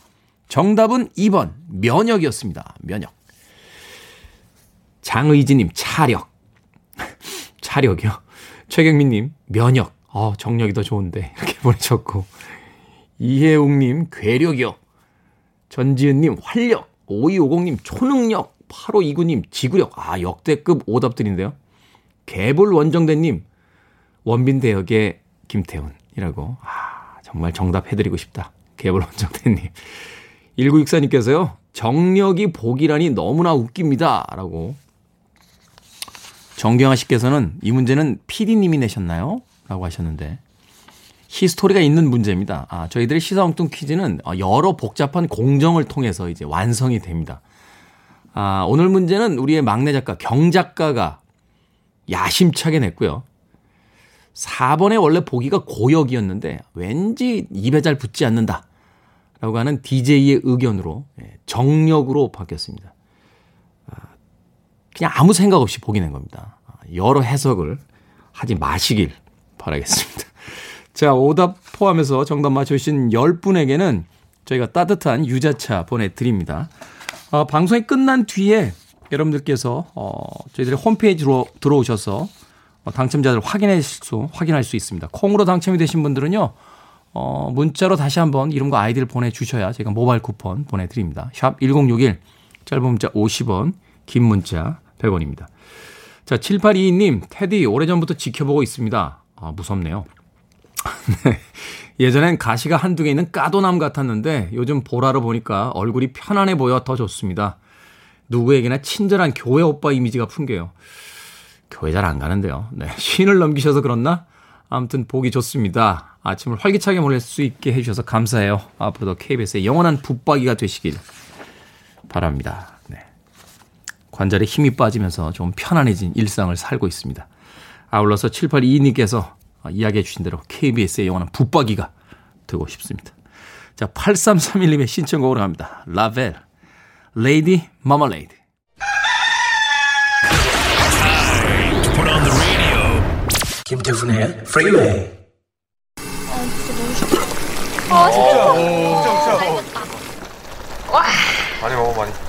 [0.48, 2.74] 정답은 2번 면역이었습니다.
[2.80, 3.12] 면역.
[5.00, 6.35] 장의지님 차력.
[7.76, 8.10] 차력이요.
[8.68, 9.92] 최경민님 면역.
[10.08, 12.24] 어, 정력이 더 좋은데 이렇게 보내셨고
[13.18, 14.74] 이혜웅님 괴력이요.
[15.68, 16.88] 전지은님 활력.
[17.06, 18.56] 5250님 초능력.
[18.68, 19.92] 8529님 지구력.
[19.96, 21.52] 아 역대급 오답들인데요.
[22.24, 23.44] 개불 원정대님
[24.24, 26.56] 원빈 대역의 김태훈이라고.
[26.62, 28.52] 아 정말 정답해드리고 싶다.
[28.76, 29.68] 개불 원정대님.
[30.58, 31.56] 1964님께서요.
[31.74, 34.26] 정력이 복이라니 너무나 웃깁니다.
[34.34, 34.74] 라고.
[36.56, 39.42] 정경아 씨께서는 이 문제는 PD님이 내셨나요?
[39.68, 40.38] 라고 하셨는데.
[41.28, 42.66] 히스토리가 있는 문제입니다.
[42.70, 47.40] 아, 저희들의 시사엉뚱 퀴즈는 여러 복잡한 공정을 통해서 이제 완성이 됩니다.
[48.32, 51.20] 아, 오늘 문제는 우리의 막내 작가, 경 작가가
[52.10, 53.22] 야심차게 냈고요.
[54.34, 58.66] 4번에 원래 보기가 고역이었는데 왠지 입에 잘 붙지 않는다.
[59.40, 62.94] 라고 하는 DJ의 의견으로 예, 정력으로 바뀌었습니다.
[64.96, 66.56] 아, 그냥 아무 생각 없이 보기 낸 겁니다.
[66.66, 67.78] 아, 여러 해석을
[68.32, 69.12] 하지 마시길
[69.58, 70.22] 바라겠습니다.
[70.94, 74.04] 자, 오답 포함해서 정답 맞춰주신 10분에게는
[74.46, 76.68] 저희가 따뜻한 유자차 보내드립니다.
[77.30, 78.72] 어, 방송이 끝난 뒤에
[79.12, 80.14] 여러분들께서 어,
[80.52, 82.28] 저희들의 홈페이지로 들어오셔서
[82.84, 85.08] 어, 당첨자들 확인할 수, 확인할 수 있습니다.
[85.12, 86.52] 콩으로 당첨이 되신 분들은요,
[87.12, 91.30] 어, 문자로 다시 한번 이름과 아이디를 보내주셔야 제가 모바일 쿠폰 보내드립니다.
[91.34, 92.20] 샵 1061,
[92.64, 93.74] 짧은 문자 50원,
[94.06, 95.46] 긴 문자 100원입니다.
[96.24, 99.22] 자, 7822님, 테디 오래전부터 지켜보고 있습니다.
[99.36, 100.04] 아, 무섭네요.
[101.24, 101.38] 네.
[101.98, 107.56] 예전엔 가시가 한두 개 있는 까도남 같았는데 요즘 보라로 보니까 얼굴이 편안해 보여 더 좋습니다.
[108.28, 110.72] 누구에게나 친절한 교회 오빠 이미지가 풍겨요.
[111.70, 112.68] 교회 잘 안 가는데요.
[112.72, 112.88] 네.
[112.98, 114.26] 쉰을 넘기셔서 그렇나?
[114.68, 116.18] 아무튼 보기 좋습니다.
[116.22, 118.60] 아침을 활기차게 보낼 수 있게 해주셔서 감사해요.
[118.78, 120.94] 앞으로도 KBS의 영원한 붙박이가 되시길
[122.08, 122.75] 바랍니다.
[124.16, 124.18] 네.
[124.18, 127.28] 관절에 힘이 빠지면서 좀 편안해진 일상을 살고 있습니다.
[127.90, 129.34] 아울러서 7822님께서
[129.70, 131.92] 이야기해 주신 대로 KBS의 영원한 붙박이가
[132.46, 133.12] 되고 싶습니다.
[133.74, 135.84] 자, 8331님의 신청곡으로 갑니다.
[135.86, 136.36] 라벨,
[137.14, 138.34] 레이디 마멀레이드.
[143.66, 145.10] 김태훈의 프리웨이
[151.60, 152.25] 많이 먹어 많이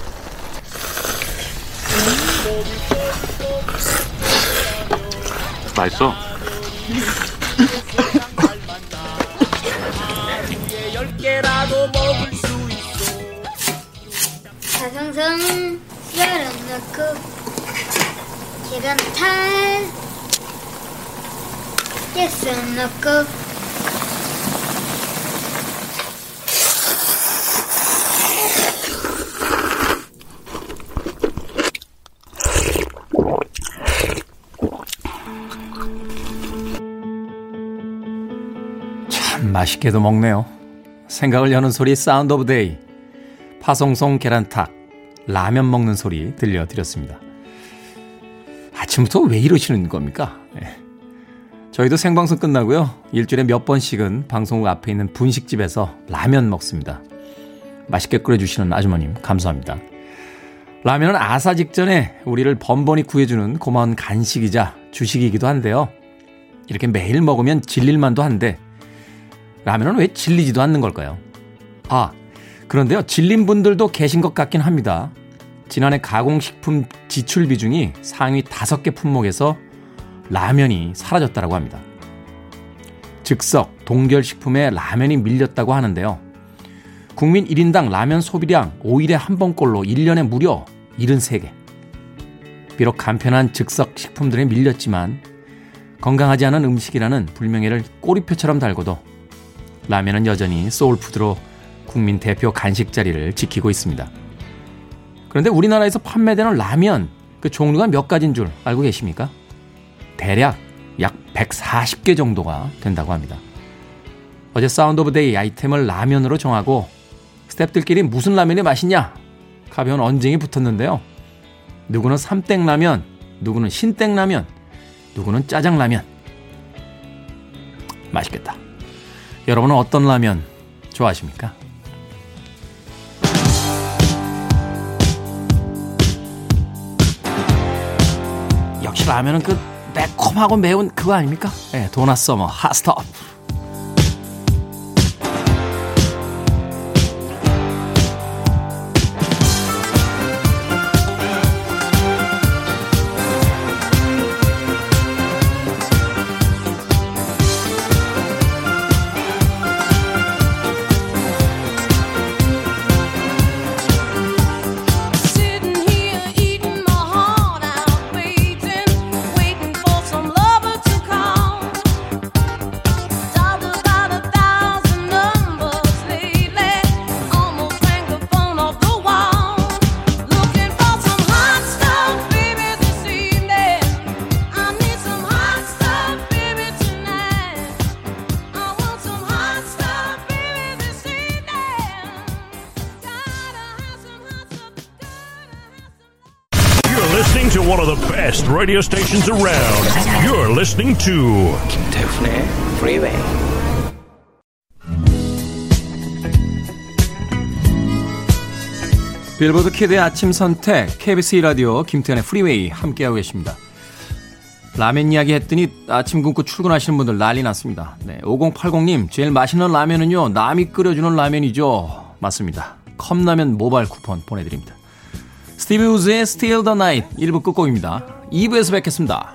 [5.75, 6.13] 맛있어.
[14.62, 15.79] 자성성
[16.13, 16.97] 썰어 넣고
[18.69, 19.86] 계란 탈
[22.13, 23.46] 깨서 넣고
[39.58, 40.46] 맛있게도 먹네요.
[41.08, 42.78] 생각을 여는 소리 사운드 오브 데이.
[43.60, 44.72] 파송송 계란탁,
[45.26, 47.20] 라면 먹는 소리 들려드렸습니다.
[48.78, 50.39] 아침부터 왜 이러시는 겁니까?
[50.62, 50.78] 예.
[51.72, 52.93] 저희도 생방송 끝나고요.
[53.12, 57.02] 일주일에 몇 번씩은 방송국 앞에 있는 분식집에서 라면 먹습니다.
[57.88, 59.78] 맛있게 끓여주시는 아주머님, 감사합니다.
[60.84, 65.89] 라면은 아사 직전에 우리를 번번이 구해주는 고마운 간식이자 주식이기도 한데요.
[66.67, 68.60] 이렇게 매일 먹으면 질릴만도 한데,
[69.65, 71.17] 라면은 왜 질리지도 않는 걸까요?
[71.89, 72.12] 아,
[72.67, 75.12] 그런데요, 질린 분들도 계신 것 같긴 합니다.
[75.70, 79.58] 지난해 가공식품 지출 비중이 상위 5개 품목에서
[80.30, 81.80] 라면이 사라졌다고 합니다.
[83.24, 86.20] 즉석, 동결식품에 라면이 밀렸다고 하는데요.
[87.15, 90.65] 국민 1인당 라면 소비량 5일에 한 번꼴로 1년에 무려
[91.00, 91.50] 73개.
[92.78, 95.22] 비록 간편한 즉석 식품들에 밀렸지만
[96.00, 99.00] 건강하지 않은 음식이라는 불명예를 꼬리표처럼 달고도
[99.88, 101.38] 라면은 여전히 소울푸드로
[101.86, 104.10] 국민 대표 간식 자리를 지키고 있습니다.
[105.30, 109.30] 그런데 우리나라에서 판매되는 라면 그 종류가 몇 가지인 줄 알고 계십니까?
[110.17, 110.58] 대략
[111.00, 113.38] 약 140개 정도가 된다고 합니다.
[114.54, 116.88] 어제 Sound of Day 아이템을 라면으로 정하고
[117.50, 119.13] 스탭들끼리 무슨 라면이 맛있냐?
[119.69, 121.00] 가벼운 언쟁이 붙었는데요.
[121.89, 123.04] 누구는 삼땡라면,
[123.41, 124.45] 누구는 신땡라면,
[125.15, 126.04] 누구는 짜장라면.
[128.12, 128.56] 맛있겠다.
[129.47, 130.43] 여러분은 어떤 라면
[130.91, 131.53] 좋아하십니까?
[138.83, 139.57] 역시 라면은 그
[139.93, 141.49] 매콤하고 매운 그거 아닙니까?
[141.73, 142.97] 예, 도나 서머 핫스톱.
[198.58, 199.86] Radio stations around.
[200.26, 202.41] You're listening to 김태훈의
[202.78, 203.15] Freeway.
[209.38, 213.56] 빌보드 kid의 아침 선택 KBS 2라디오 김태훈의 Freeway 함께하고 계십니다.
[214.76, 217.96] 라면 이야기 했더니 아침 굶고 출근하시는 분들 난리 났습니다.
[218.06, 222.15] 네, 5080님 제일 맛있는 라면은요 남이 끓여주는 라면이죠.
[222.17, 222.78] 맞습니다.
[222.98, 224.77] 컵라면 모바일 쿠폰 보내드립니다.
[225.58, 228.06] 스티브 우즈의 Still the Night 1부 끝곡입니다.
[228.32, 229.34] 2부에서 뵙겠습니다.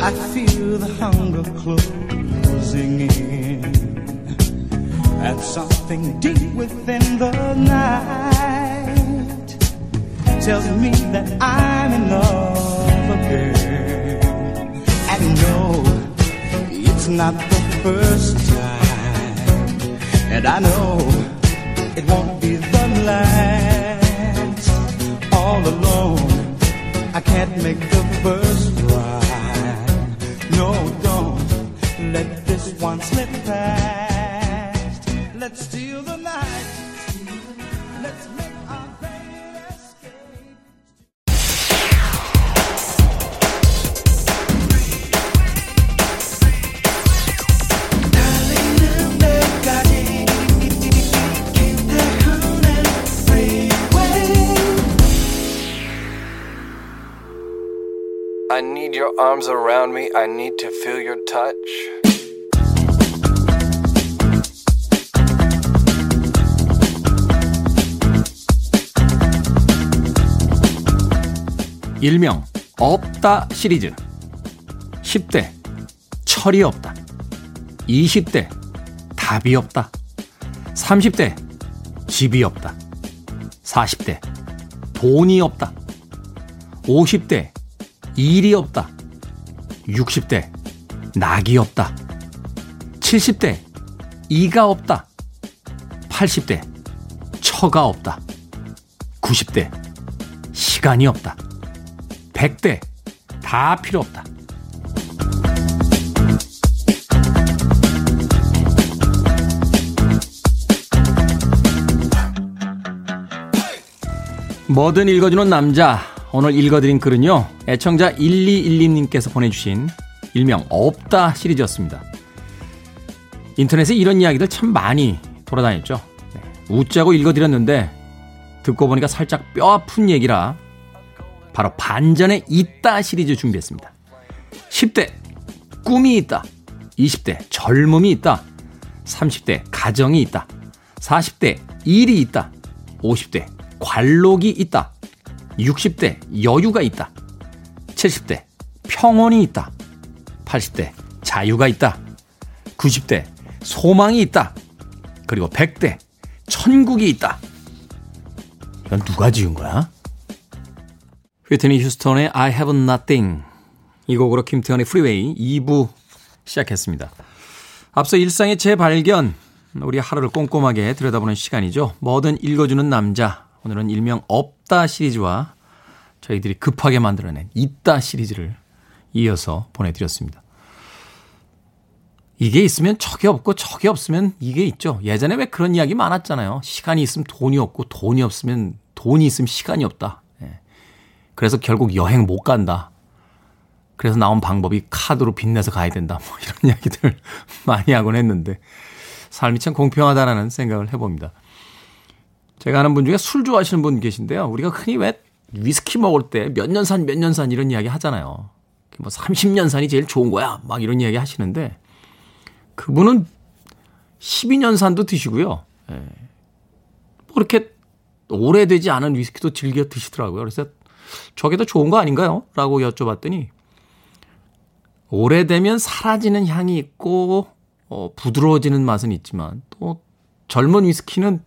[0.00, 3.64] I feel the hunger closing in.
[5.20, 9.58] And something deep within the night
[10.40, 14.84] tells me that I'm in love again.
[15.10, 15.82] And no,
[16.70, 19.98] it's not the first time.
[20.30, 20.98] And I know
[21.96, 23.57] it won't be the last.
[25.48, 26.58] All alone,
[27.14, 30.16] I can't make the first ride.
[30.58, 30.70] No,
[31.08, 33.77] don't let this one slip past.
[59.18, 60.08] Arms around me.
[60.14, 61.54] I need to feel your touch.
[72.00, 72.44] 일명
[72.78, 73.92] 없다 시리즈.
[75.02, 75.50] 10대
[76.24, 76.94] 철이 없다.
[77.88, 78.48] 20대
[79.16, 79.90] 답이 없다.
[80.74, 81.34] 30대
[82.06, 82.72] 집이 없다.
[83.64, 84.20] 40대
[84.92, 85.72] 돈이 없다.
[86.84, 87.50] 50대
[88.16, 88.97] 일이 없다
[89.88, 90.50] 60대
[91.16, 91.94] 낙이 없다
[93.00, 93.58] 70대
[94.28, 95.06] 이가 없다
[96.08, 96.62] 80대
[97.40, 98.20] 처가 없다
[99.20, 99.70] 90대
[100.52, 101.36] 시간이 없다
[102.32, 102.80] 100대
[103.48, 104.22] 다 필요 없다.
[114.66, 116.07] 뭐든 읽어주는 남자.
[116.30, 117.46] 오늘 읽어드린 글은요.
[117.66, 119.88] 애청자 1212님께서 보내주신
[120.34, 122.02] 일명 없다 시리즈였습니다.
[123.56, 126.00] 인터넷에 이런 이야기들 참 많이 돌아다녔죠.
[126.34, 126.40] 네.
[126.68, 127.90] 웃자고 읽어드렸는데
[128.62, 130.56] 듣고 보니까 살짝 뼈 아픈 얘기라
[131.54, 133.90] 바로 반전에 있다 시리즈 준비했습니다.
[134.70, 135.10] 10대
[135.82, 136.44] 꿈이 있다.
[136.98, 138.42] 20대 젊음이 있다.
[139.04, 140.46] 30대 가정이 있다.
[140.96, 142.52] 40대 일이 있다.
[143.02, 143.46] 50대
[143.80, 144.92] 관록이 있다.
[145.58, 147.10] 60대 여유가 있다.
[147.88, 148.44] 70대
[148.84, 149.70] 평온이 있다.
[150.44, 150.92] 80대
[151.22, 151.98] 자유가 있다.
[152.76, 153.24] 90대
[153.62, 154.54] 소망이 있다.
[155.26, 155.98] 그리고 100대
[156.46, 157.38] 천국이 있다.
[158.86, 159.90] 이건 누가 지은 거야?
[161.48, 163.42] 휘트니 휴스턴의 I have nothing.
[164.06, 165.88] 이 곡으로 김태훈의 Freeway 2부
[166.44, 167.10] 시작했습니다.
[167.92, 169.34] 앞서 일상의 재발견,
[169.82, 171.94] 우리 하루를 꼼꼼하게 들여다보는 시간이죠.
[172.00, 173.46] 뭐든 읽어주는 남자.
[173.64, 174.22] 오늘은 일명
[174.68, 175.54] 없다 시리즈와
[176.20, 178.54] 저희들이 급하게 만들어낸 있다 시리즈를
[179.14, 180.42] 이어서 보내드렸습니다.
[182.38, 185.00] 이게 있으면 저게 없고 저게 없으면 이게 있죠.
[185.02, 186.60] 예전에 왜 그런 이야기 많았잖아요.
[186.62, 190.22] 시간이 있으면 돈이 없고 돈이 없으면 돈이 있으면 시간이 없다.
[190.42, 190.60] 예.
[191.34, 192.90] 그래서 결국 여행 못 간다.
[193.96, 196.20] 그래서 나온 방법이 카드로 빚내서 가야 된다.
[196.28, 197.16] 뭐 이런 이야기들
[197.66, 198.60] 많이 하곤 했는데
[199.30, 201.32] 삶이 참 공평하다라는 생각을 해봅니다.
[202.58, 204.46] 제가 아는 분 중에 술 좋아하시는 분 계신데요.
[204.48, 205.20] 우리가 흔히 왜
[205.52, 208.50] 위스키 먹을 때 몇 년 산 몇 년 산 이런 이야기 하잖아요.
[208.98, 210.60] 뭐 30년 산이 제일 좋은 거야.
[210.64, 211.78] 막 이런 이야기 하시는데
[212.74, 213.26] 그분은
[214.18, 215.64] 12년 산도 드시고요.
[215.92, 215.94] 예.
[215.94, 217.70] 뭐 그렇게
[218.28, 220.40] 오래되지 않은 위스키도 즐겨 드시더라고요.
[220.40, 220.66] 그래서
[221.36, 222.42] 저게 더 좋은 거 아닌가요?
[222.54, 223.48] 라고 여쭤봤더니
[225.10, 227.46] 오래되면 사라지는 향이 있고
[227.88, 230.02] 어, 부드러워지는 맛은 있지만 또
[230.48, 231.40] 젊은 위스키는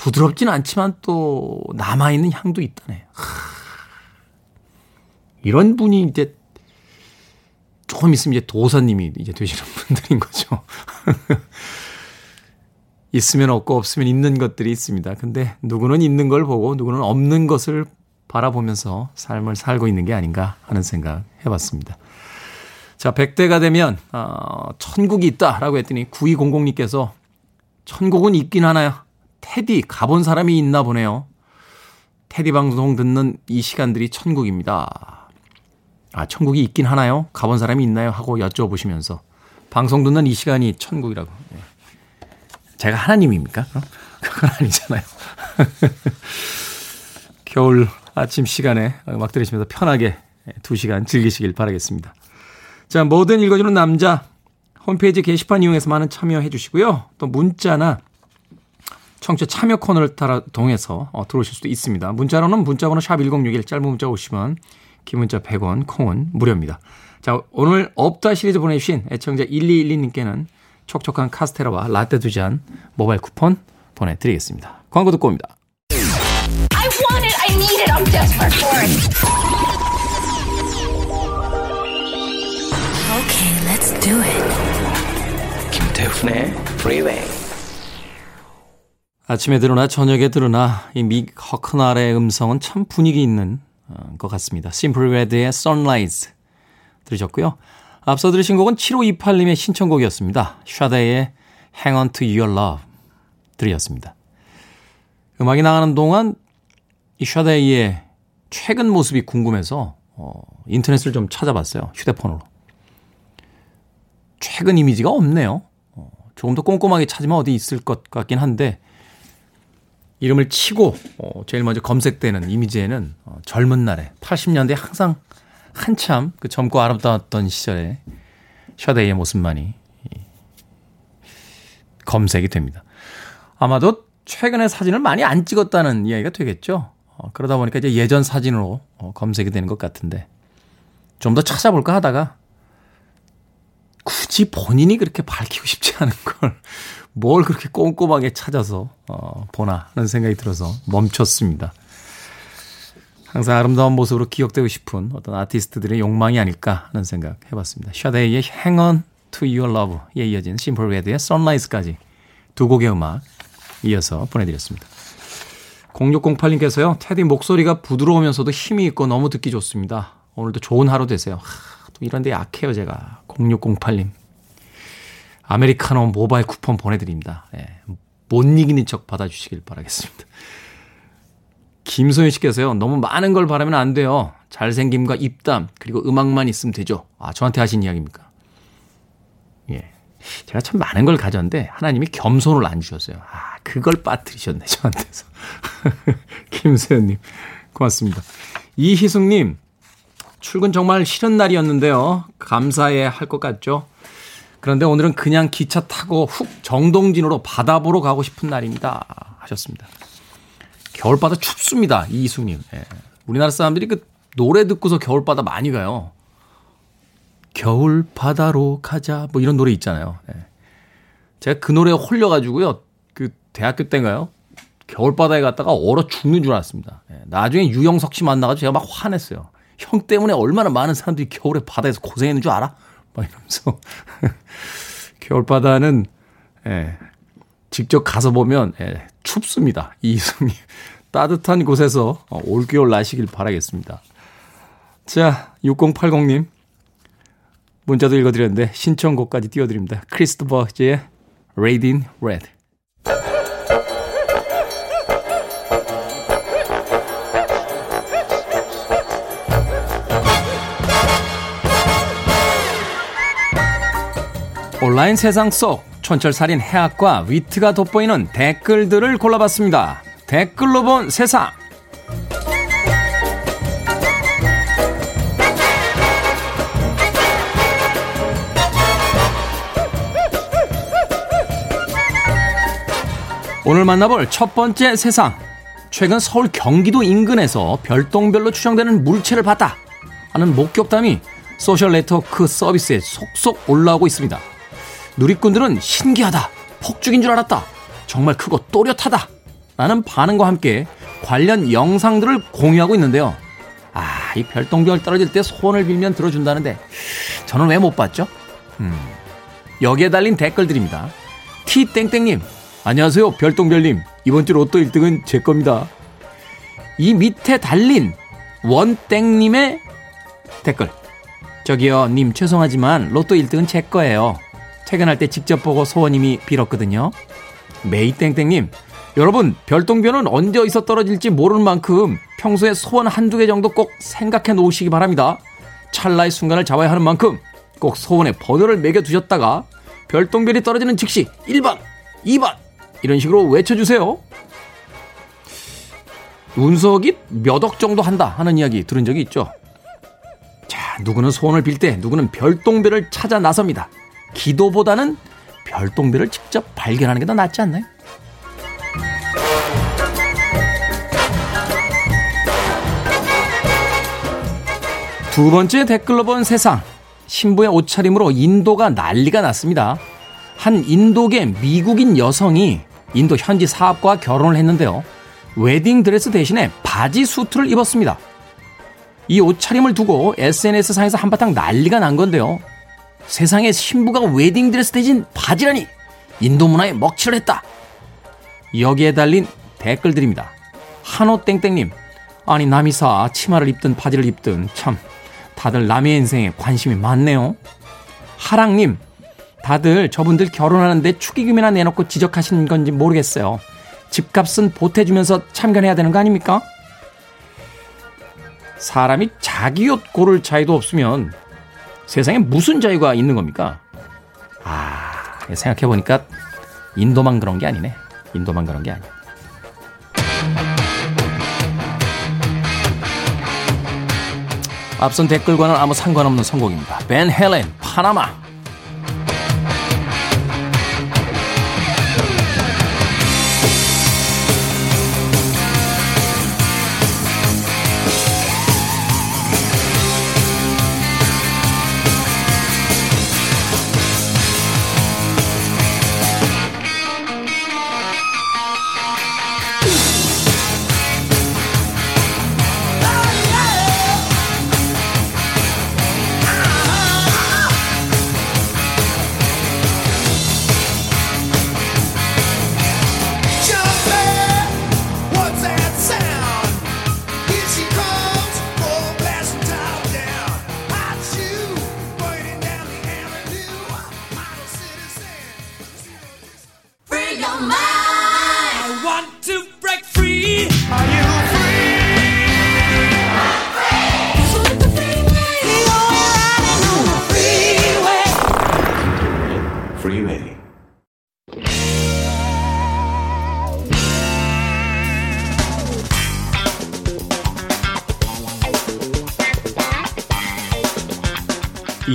[0.00, 3.04] 부드럽진 않지만 또 남아있는 향도 있다네.
[3.12, 3.24] 하,
[5.42, 6.34] 이런 분이 이제
[7.86, 10.62] 조금 있으면 이제 도사님이 이제 되시는 분들인 거죠.
[13.12, 15.14] 있으면 없고 없으면 있는 것들이 있습니다.
[15.16, 17.84] 근데 누구는 있는 걸 보고 누구는 없는 것을
[18.26, 21.98] 바라보면서 삶을 살고 있는 게 아닌가 하는 생각 해봤습니다.
[22.96, 27.10] 자, 100대가 되면, 어, 천국이 있다라고 했더니 9200님께서
[27.84, 29.09] 천국은 있긴 하나요?
[29.40, 31.26] 테디 가본 사람이 있나 보네요.
[32.28, 35.28] 테디 방송 듣는 이 시간들이 천국입니다.
[36.12, 37.26] 아, 천국이 있긴 하나요?
[37.32, 38.10] 가본 사람이 있나요?
[38.10, 39.20] 하고 여쭤보시면서
[39.70, 41.30] 방송 듣는 이 시간이 천국이라고.
[41.50, 41.58] 네.
[42.76, 43.64] 제가 하나님입니까?
[43.66, 43.82] 그럼?
[44.20, 45.02] 그건 아니잖아요.
[47.44, 50.16] 겨울 아침 시간에 음악 들으시면서 편하게
[50.62, 52.14] 두 시간 즐기시길 바라겠습니다.
[52.88, 54.24] 자, 뭐든 읽어주는 남자
[54.86, 57.04] 홈페이지 게시판 이용해서 많은 참여해 주시고요.
[57.18, 57.98] 또 문자나
[59.20, 62.12] 청취자 참여 코너를 따라 통해서 어, 들어오실 수도 있습니다.
[62.12, 64.56] 문자로는 문자번호 샵 1061 짧은 문자 50원
[65.04, 66.80] 긴 문자 100원 콩은 무료입니다.
[67.22, 70.46] 자 오늘 없다 시리즈 보내주신 애청자 1212님께는
[70.86, 72.62] 촉촉한 카스테라와 라떼 두 잔
[72.94, 73.56] 모바일 쿠폰
[73.94, 74.82] 보내드리겠습니다.
[74.90, 75.56] 광고 듣고 옵니다.
[76.74, 77.36] I want it.
[77.48, 77.92] I need it.
[77.92, 78.90] I'm desperate for it.
[83.20, 85.70] Okay, let's do it.
[85.70, 87.39] 김태훈의 Freeway.
[89.30, 94.72] 아침에 들으나 저녁에 들으나 이믹 허크날의 음성은 참 분위기 있는 어, 것 같습니다.
[94.72, 96.32] 심플 레드의 Sunrise
[97.04, 97.56] 들으셨고요.
[98.00, 100.56] 앞서 들으신 곡은 7528님의 신청곡이었습니다.
[100.66, 101.30] 샤데의
[101.76, 102.84] Hang On To Your Love
[103.56, 104.16] 들으셨습니다.
[105.40, 106.34] 음악이 나가는 동안
[107.18, 108.02] 이 샤데이의
[108.50, 111.92] 최근 모습이 궁금해서 어, 인터넷을 좀 찾아봤어요.
[111.94, 112.40] 휴대폰으로.
[114.40, 115.62] 최근 이미지가 없네요.
[115.92, 118.80] 어, 조금 더 꼼꼼하게 찾으면 어디 있을 것 같긴 한데
[120.20, 125.16] 이름을 치고 어, 제일 먼저 검색되는 이미지에는 어, 젊은 날에 80년대 항상
[125.72, 127.98] 한참 그 젊고 아름다웠던 시절에
[128.76, 129.60] 샤데이의 모습만이
[130.04, 130.20] 이,
[132.04, 132.84] 검색이 됩니다.
[133.58, 136.92] 아마도 최근에 사진을 많이 안 찍었다는 이야기가 되겠죠.
[137.16, 140.26] 어, 그러다 보니까 이제 예전 사진으로 어, 검색이 되는 것 같은데
[141.18, 142.36] 좀 더 찾아볼까 하다가
[144.04, 146.58] 굳이 본인이 그렇게 밝히고 싶지 않은 걸
[147.12, 151.72] 뭘 그렇게 꼼꼼하게 찾아서 어, 보나 하는 생각이 들어서 멈췄습니다.
[153.26, 157.92] 항상 아름다운 모습으로 기억되고 싶은 어떤 아티스트들의 욕망이 아닐까 하는 생각 해봤습니다.
[157.94, 161.96] 샤데이의 Hang On To Your Love에 이어진 심플 레드의 Sunrise까지
[162.54, 163.22] 두 곡의 음악
[163.84, 164.86] 이어서 보내드렸습니다.
[165.92, 166.96] 0608님께서요.
[166.98, 170.14] 테디 목소리가 부드러우면서도 힘이 있고 너무 듣기 좋습니다.
[170.34, 171.36] 오늘도 좋은 하루 되세요.
[171.36, 173.22] 하, 또 이런데 약해요 제가.
[173.28, 174.19] 0608님.
[175.54, 177.46] 아메리카노 모바일 쿠폰 보내드립니다.
[177.56, 177.66] 예,
[178.28, 180.24] 못 이기는 척 받아주시길 바라겠습니다.
[181.82, 182.74] 김소연 씨께서요.
[182.74, 184.32] 너무 많은 걸 바라면 안 돼요.
[184.50, 187.06] 잘생김과 입담 그리고 음악만 있으면 되죠.
[187.18, 188.30] 아 저한테 하신 이야기입니까?
[189.70, 189.90] 예.
[190.46, 193.16] 제가 참 많은 걸 가졌는데 하나님이 겸손을 안 주셨어요.
[193.20, 195.26] 아 그걸 빠뜨리셨네 저한테서.
[196.50, 197.18] 김소연님
[197.72, 198.22] 고맙습니다.
[198.76, 199.58] 이희숙님
[200.38, 202.26] 출근 정말 싫은 날이었는데요.
[202.38, 203.88] 감사해 할 것 같죠?
[204.60, 209.36] 그런데 오늘은 그냥 기차 타고 훅 정동진으로 바다 보러 가고 싶은 날입니다.
[209.38, 209.86] 하셨습니다.
[210.92, 212.06] 겨울바다 춥습니다.
[212.10, 212.62] 이희숙님.
[212.74, 212.84] 예.
[213.26, 214.06] 우리나라 사람들이 그
[214.36, 216.12] 노래 듣고서 겨울바다 많이 가요.
[217.54, 219.26] 겨울바다로 가자.
[219.32, 220.18] 뭐 이런 노래 있잖아요.
[220.28, 220.44] 예.
[221.40, 222.82] 제가 그 노래에 홀려가지고요.
[223.14, 224.28] 그 대학교 때인가요?
[224.88, 227.02] 겨울바다에 갔다가 얼어 죽는 줄 알았습니다.
[227.10, 227.22] 예.
[227.26, 229.48] 나중에 유영석 씨 만나가지고 제가 막 화냈어요.
[229.78, 232.74] 형 때문에 얼마나 많은 사람들이 겨울에 바다에서 고생했는 줄 알아?
[233.14, 233.78] 막 이러면서.
[235.20, 236.06] 겨울바다는,
[236.66, 236.98] 예,
[237.70, 239.94] 직접 가서 보면, 예, 춥습니다.
[240.02, 240.54] 이승님.
[241.10, 244.00] 따뜻한 곳에서 어, 올겨울 나시길 바라겠습니다.
[245.06, 246.46] 자, 6080님.
[247.84, 250.02] 문자도 읽어드렸는데, 신청곡까지 띄워드립니다.
[250.10, 251.00] 크리스토버즈의
[251.56, 252.46] Radiant Red.
[264.90, 270.02] 온라인 세상 속 촌철살인 해학과 위트가 돋보이는 댓글들을 골라봤습니다.
[270.26, 271.48] 댓글로 본 세상.
[283.64, 285.38] 오늘 만나볼 첫 번째 세상.
[285.92, 289.76] 최근 서울 경기도 인근에서 별똥별로 추정되는 물체를 봤다
[290.32, 291.20] 하는 목격담이
[291.60, 294.49] 소셜 네트워크 서비스에 속속 올라오고 있습니다.
[295.20, 296.48] 누리꾼들은 신기하다,
[296.82, 297.62] 폭죽인 줄 알았다,
[298.06, 299.28] 정말 크고 또렷하다
[299.76, 300.86] 라는 반응과 함께
[301.22, 303.36] 관련 영상들을 공유하고 있는데요.
[303.92, 306.78] 아, 이 별똥별 떨어질 때 소원을 빌면 들어준다는데
[307.46, 308.26] 저는 왜 못 봤죠?
[308.80, 308.98] 음,
[309.82, 311.10] 여기에 달린 댓글들입니다.
[311.66, 312.40] T땡땡님,
[312.84, 314.00] 안녕하세요, 별똥별님.
[314.24, 315.86] 이번 주 로또 1등은 제 겁니다.
[316.98, 318.14] 이 밑에 달린
[318.64, 319.80] 원땡님의
[320.62, 320.90] 댓글.
[321.64, 324.38] 저기요, 님 죄송하지만 로또 1등은 제 거예요.
[324.90, 327.12] 퇴근할 때 직접 보고 소원님이 빌었거든요.
[327.84, 328.70] 메이땡땡님,
[329.16, 334.90] 여러분, 별똥별은 언제 어디서 떨어질지 모르는 만큼 평소에 소원 한두 개 정도 꼭 생각해 놓으시기
[334.90, 335.38] 바랍니다.
[335.92, 337.38] 찰나의 순간을 잡아야 하는 만큼
[337.78, 339.62] 꼭 소원에 번호를 매겨 두셨다가
[340.08, 341.78] 별똥별이 떨어지는 즉시 1번,
[342.26, 342.56] 2번
[343.02, 344.18] 이런 식으로 외쳐주세요.
[346.56, 349.52] 운석이 몇 억 정도 한다 하는 이야기 들은 적이 있죠.
[350.66, 353.88] 자, 누구는 소원을 빌 때 누구는 별똥별을 찾아 나섭니다.
[354.34, 355.16] 기도보다는
[355.66, 357.84] 별똥별을 직접 발견하는 게 더 낫지 않나요?
[365.32, 366.80] 두 번째 댓글로 본 세상.
[367.26, 369.96] 신부의 옷차림으로 인도가 난리가 났습니다.
[370.56, 372.80] 한 인도계 미국인 여성이
[373.14, 375.04] 인도 현지 사업가와 결혼을 했는데요.
[375.56, 378.18] 웨딩 드레스 대신에 바지 수트를 입었습니다.
[379.28, 382.58] 이 옷차림을 두고 SNS상에서 한바탕 난리가 난 건데요.
[383.30, 385.86] 세상에 신부가 웨딩 드레스 대신 바지라니
[386.40, 387.62] 인도 문화에 먹칠을 했다.
[388.76, 389.46] 여기에 달린
[389.78, 390.50] 댓글들입니다.
[391.04, 391.92] 한호 땡땡님,
[392.44, 394.98] 아니 남이사 치마를 입든 바지를 입든 참
[395.54, 397.54] 다들 남의 인생에 관심이 많네요.
[398.36, 398.98] 하랑님,
[399.62, 403.60] 다들 저분들 결혼하는데 축의금이나 내놓고 지적하시는 건지 모르겠어요.
[404.10, 406.62] 집값은 보태주면서 참견해야 되는 거 아닙니까?
[408.76, 411.32] 사람이 자기 옷 고를 자유도 없으면
[412.10, 413.78] 세상에 무슨 자유가 있는 겁니까?
[414.64, 416.24] 아, 생각해보니까
[416.96, 417.94] 인도만 그런 게 아니네.
[418.34, 419.08] 인도만 그런 게 아니야.
[424.98, 426.98] 앞선 댓글과는 아무 상관없는 선곡입니다.
[427.06, 428.34] 벤 헬렌, 파나마.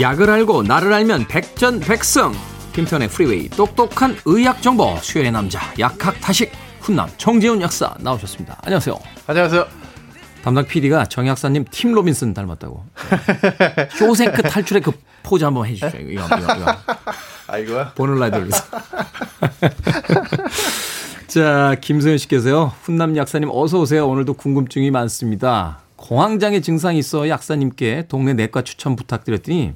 [0.05, 2.31] 약을 알고 나를 알면 백전백승.
[2.73, 8.59] 김태훈의 Freeway 똑똑한 의학 정보 수연의 남자 약학다식 훈남 정재훈 약사 나오셨습니다.
[8.61, 8.99] 안녕하세요.
[9.25, 9.65] 안녕하세요.
[10.43, 12.85] 담당 PD가 정 약사님 팀 로빈스 닮았다고.
[13.97, 14.91] 쇼생크 탈출의 그
[15.23, 15.97] 포즈 한번 해주시죠.
[15.97, 16.77] 이거, 이거, 이거.
[17.47, 17.93] 아 이거야?
[17.95, 18.63] 보는 라디오를 위해서.
[21.25, 22.73] 자, 김소연 씨께서요.
[22.83, 24.07] 훈남 약사님 어서 오세요.
[24.07, 25.79] 오늘도 궁금증이 많습니다.
[25.95, 29.73] 공황장애 증상이 있어 약사님께 동네 내과 추천 부탁드렸더니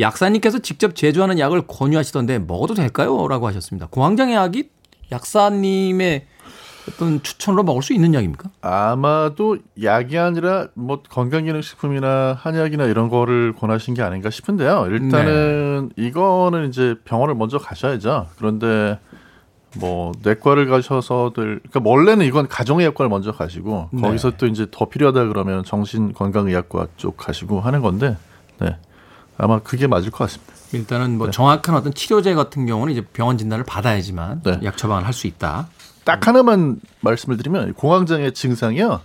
[0.00, 3.26] 약사님께서 직접 제조하는 약을 권유하시던데 먹어도 될까요?
[3.28, 3.88] 라고 하셨습니다.
[3.90, 4.70] 공황장애 약이
[5.10, 6.26] 약사님의
[6.88, 8.50] 어떤 추천으로 먹을 수 있는 약입니까?
[8.62, 14.86] 아마도 약이 아니라 뭐 건강기능식품이나 한약이나 이런 거를 권하신 게 아닌가 싶은데요.
[14.90, 18.28] 일단은 이거는 이제 병원을 먼저 가셔야죠.
[18.36, 18.98] 그런데
[19.78, 24.00] 뭐 내과를 가셔서들 그러니까 원래는 이건 가정의학과를 먼저 가시고 네.
[24.00, 28.16] 거기서 또 이제 더 필요하다 그러면 정신건강의학과 쪽 가시고 하는 건데
[28.60, 28.76] 네.
[29.38, 30.52] 아마 그게 맞을 것 같습니다.
[30.72, 34.60] 일단은 뭐 정확한 어떤 치료제 같은 경우는 이제 병원 진단을 받아야지만 네.
[34.64, 35.68] 약 처방을 할 수 있다.
[36.04, 39.00] 딱 하나만 말씀을 드리면 공황장애 증상이요.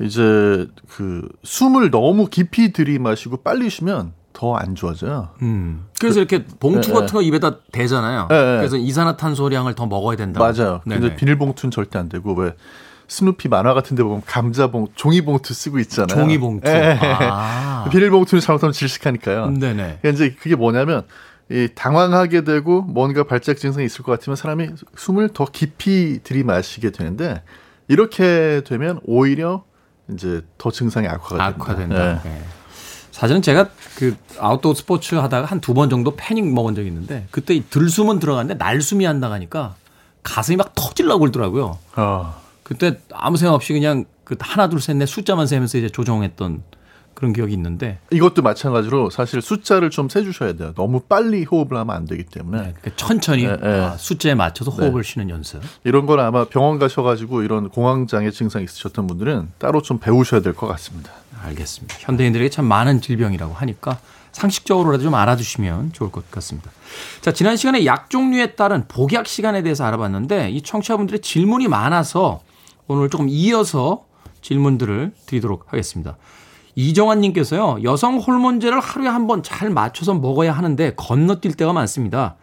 [0.00, 5.28] 이제 그 숨을 너무 깊이 들이마시고 빨리 쉬면 더 안 좋아져요.
[5.42, 5.86] 음.
[6.00, 7.12] 그래서 이렇게 봉투 네, 같은 네.
[7.12, 8.26] 거 입에다 대잖아요.
[8.28, 8.56] 네, 네.
[8.58, 10.40] 그래서 이산화탄소량을 더 먹어야 된다.
[10.40, 10.80] 맞아요.
[10.84, 11.14] 근데.
[11.16, 12.54] 비닐봉투는 절대 안 되고 왜
[13.08, 16.18] 스누피 만화 같은 데 보면 감자봉 종이봉투 쓰고 있잖아요.
[16.18, 16.68] 종이봉투.
[16.70, 16.98] 예.
[17.00, 17.86] 아.
[17.92, 19.50] 비닐봉투는 잘못하면 질식하니까요.
[19.50, 19.98] 네네.
[20.00, 21.02] 그러니까 이제 그게 뭐냐면
[21.50, 27.42] 이 당황하게 되고 뭔가 발작 증상이 있을 것 같으면 사람이 숨을 더 깊이 들이마시게 되는데
[27.88, 29.64] 이렇게 되면 오히려
[30.10, 31.36] 이제 더 증상이 악화가
[31.76, 32.00] 됩니다.
[32.02, 32.22] 악화된다.
[32.24, 32.30] 예.
[32.38, 32.42] 예.
[33.10, 37.54] 사실은 제가 그 아웃도어 스포츠 하다가 한 두 번 정도 패닉 먹은 적이 있는데 그때
[37.54, 39.76] 이 들숨은 들어갔는데 날숨이 안 나가니까
[40.22, 41.78] 가슴이 막 터질라고 그러더라고요.
[41.96, 42.43] 어.
[42.64, 46.62] 그때 아무 생각 없이 그냥 그 하나 둘 셋 넷 숫자만 세면서 이제 조정했던
[47.14, 50.72] 그런 기억이 있는데 이것도 마찬가지로 사실 숫자를 좀 세주셔야 돼요.
[50.74, 53.68] 너무 빨리 호흡을 하면 안 되기 때문에 그러니까 천천히 네, 네.
[53.80, 55.60] 아, 숫자에 맞춰서 호흡을 쉬는 연습.
[55.84, 60.66] 이런 건 아마 병원 가셔가지고 이런 공황장애 증상 있으셨던 분들은 따로 좀 배우셔야 될 것
[60.66, 61.12] 같습니다.
[61.44, 61.94] 알겠습니다.
[62.00, 63.98] 현대인들에게 참 많은 질병이라고 하니까
[64.32, 66.70] 상식적으로라도 좀 알아두시면 좋을 것 같습니다.
[67.20, 72.40] 자, 지난 시간에 약 종류에 따른 복약 시간에 대해서 알아봤는데 이 청취자분들의 질문이 많아서
[72.86, 74.04] 오늘 조금 이어서
[74.42, 76.16] 질문들을 드리도록 하겠습니다.
[76.76, 77.78] 이정환 님께서요.
[77.84, 82.36] 여성 호르몬제를 하루에 한 번 잘 맞춰서 먹어야 하는데 건너뛸 때가 많습니다.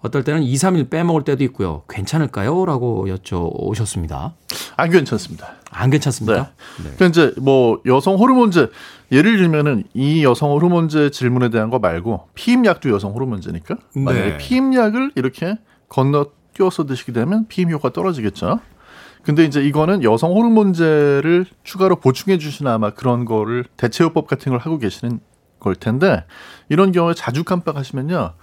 [0.00, 1.82] 어떨 때는 2, 3일 빼먹을 때도 있고요.
[1.88, 2.64] 괜찮을까요?
[2.64, 4.32] 라고 여쭤오셨습니다.
[4.76, 5.52] 안 괜찮습니다.
[5.70, 6.50] 안 괜찮습니까?
[6.76, 8.68] 그러니까 이제 뭐 여성 호르몬제
[9.12, 14.38] 예를 들면은 이 여성 호르몬제 질문에 대한 거 말고 피임약도 여성 호르몬제니까 만약에 네.
[14.38, 15.56] 피임약을 이렇게
[15.88, 18.58] 건너뛰어서 드시게 되면 피임 효과 떨어지겠죠.
[19.22, 24.78] 근데 이제 이거는 여성 호르몬제를 추가로 보충해 주시나 아마 그런 거를 대체요법 같은 걸 하고
[24.78, 25.20] 계시는
[25.60, 26.24] 걸 텐데
[26.68, 28.34] 이런 경우에 자주 깜빡하시면요.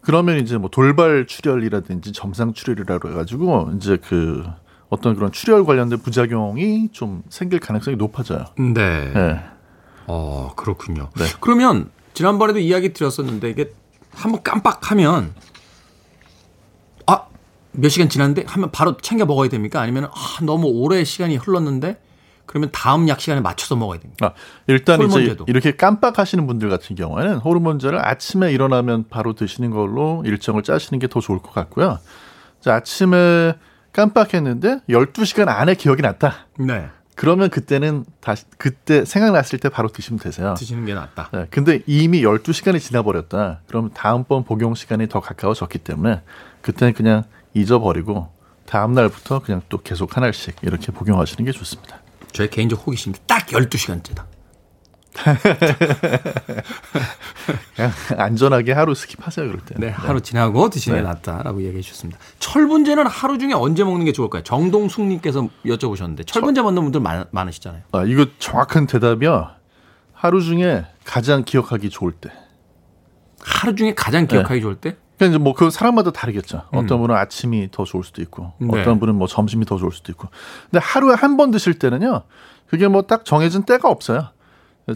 [0.00, 4.44] 그러면 이제 뭐 돌발 출혈이라든지 점상 출혈이라고 해가지고 이제 그
[4.88, 8.44] 어떤 그런 출혈 관련된 부작용이 좀 생길 가능성이 높아져요.
[8.58, 9.12] 네.
[9.12, 9.40] 네.
[10.06, 11.10] 어, 그렇군요.
[11.16, 11.24] 네.
[11.40, 13.72] 그러면 지난번에도 이야기 드렸었는데 이게
[14.12, 15.53] 한번 깜빡하면 아,
[17.74, 19.80] 몇 시간 지났는데 하면 바로 챙겨 먹어야 됩니까?
[19.80, 22.00] 아니면 아, 너무 오래 시간이 흘렀는데
[22.46, 24.26] 그러면 다음 약 시간에 맞춰서 먹어야 됩니까?
[24.28, 24.32] 아,
[24.66, 25.44] 일단 이제 호르몬제도.
[25.48, 31.20] 이렇게 깜빡하시는 분들 같은 경우에는 호르몬제를 아침에 일어나면 바로 드시는 걸로 일정을 짜시는 게 더
[31.20, 31.98] 좋을 것 같고요.
[32.60, 33.54] 자, 아침에
[33.92, 36.46] 깜빡했는데 12시간 안에 기억이 났다.
[36.58, 36.88] 네.
[37.16, 40.54] 그러면 그때는 다시 그때 생각났을 때 바로 드시면 되세요.
[40.58, 41.30] 드시는 게 낫다.
[41.32, 43.60] 네, 근데 이미 12시간이 지나버렸다.
[43.68, 46.22] 그러면 다음번 복용 시간이 더 가까워졌기 때문에
[46.60, 47.22] 그때는 그냥
[47.54, 48.28] 잊어버리고
[48.66, 52.00] 다음 날부터 그냥 또 계속 하나씩 이렇게 복용하시는 게 좋습니다.
[52.32, 54.24] 저의 개인적 호기심인데 딱 12시간째다.
[57.76, 59.76] 그냥 안전하게 하루 스킵하세요 그럴 때.
[59.78, 61.08] 네, 하루 지나고 드시는 게 네.
[61.08, 62.18] 낫다라고 얘기해 주셨습니다.
[62.40, 64.42] 철분제는 하루 중에 언제 먹는 게 좋을까요?
[64.42, 67.82] 정동숙님께서 여쭤보셨는데 철분제 먹는 분들 많, 많으시잖아요.
[67.92, 69.50] 아, 이거 정확한 대답이요.
[70.12, 72.30] 하루 중에 가장 기억하기 좋을 때.
[73.40, 74.96] 하루 중에 가장 기억하기 좋을 때?
[75.16, 76.62] 그러니까 이제 뭐그 사람마다 다르겠죠.
[76.72, 78.68] 어떤 분은 아침이 더 좋을 수도 있고, 음.
[78.70, 78.80] 네.
[78.80, 80.28] 어떤 분은 뭐 점심이 더 좋을 수도 있고.
[80.70, 82.22] 근데 하루에 한 번 드실 때는요,
[82.66, 84.28] 그게 뭐 딱 정해진 때가 없어요.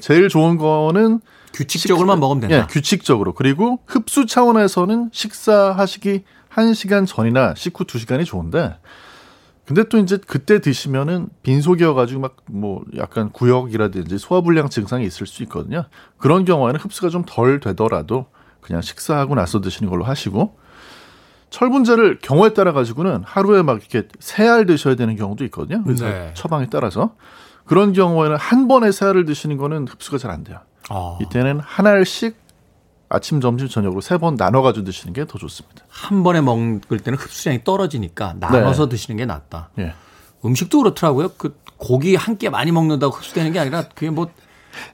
[0.00, 1.20] 제일 좋은 거는
[1.54, 2.56] 규칙적으로만 먹으면 된다.
[2.56, 3.32] 예, 규칙적으로.
[3.32, 8.76] 그리고 흡수 차원에서는 식사하시기 1시간 전이나 식후 2시간이 좋은데
[9.66, 15.42] 근데 또 이제 그때 드시면은 빈속이어 가지고 막 뭐 약간 구역이라든지 소화불량 증상이 있을 수
[15.44, 15.84] 있거든요.
[16.16, 18.26] 그런 경우에는 흡수가 좀 덜 되더라도
[18.68, 20.56] 그냥 식사하고 나서 드시는 걸로 하시고
[21.50, 25.82] 철분제를 경우에 따라 가지고는 하루에 막 이렇게 세 알 드셔야 되는 경우도 있거든요.
[25.86, 26.30] 네.
[26.34, 27.14] 처방에 따라서
[27.64, 30.58] 그런 경우에는 한 번에 세 알을 드시는 거는 흡수가 잘 안 돼요.
[30.90, 32.36] 아, 이때는 한 알씩
[33.10, 35.82] 아침, 점심, 저녁으로 세 번 나눠 가지고 드시는 게 더 좋습니다.
[35.88, 39.70] 한 번에 먹을 때는 흡수량이 떨어지니까 나눠서 드시는 게 낫다.
[39.78, 39.94] 예.
[40.44, 41.30] 음식도 그렇더라고요.
[41.38, 44.30] 그 고기 한 끼 많이 먹는다고 흡수되는 게 아니라 그게 뭐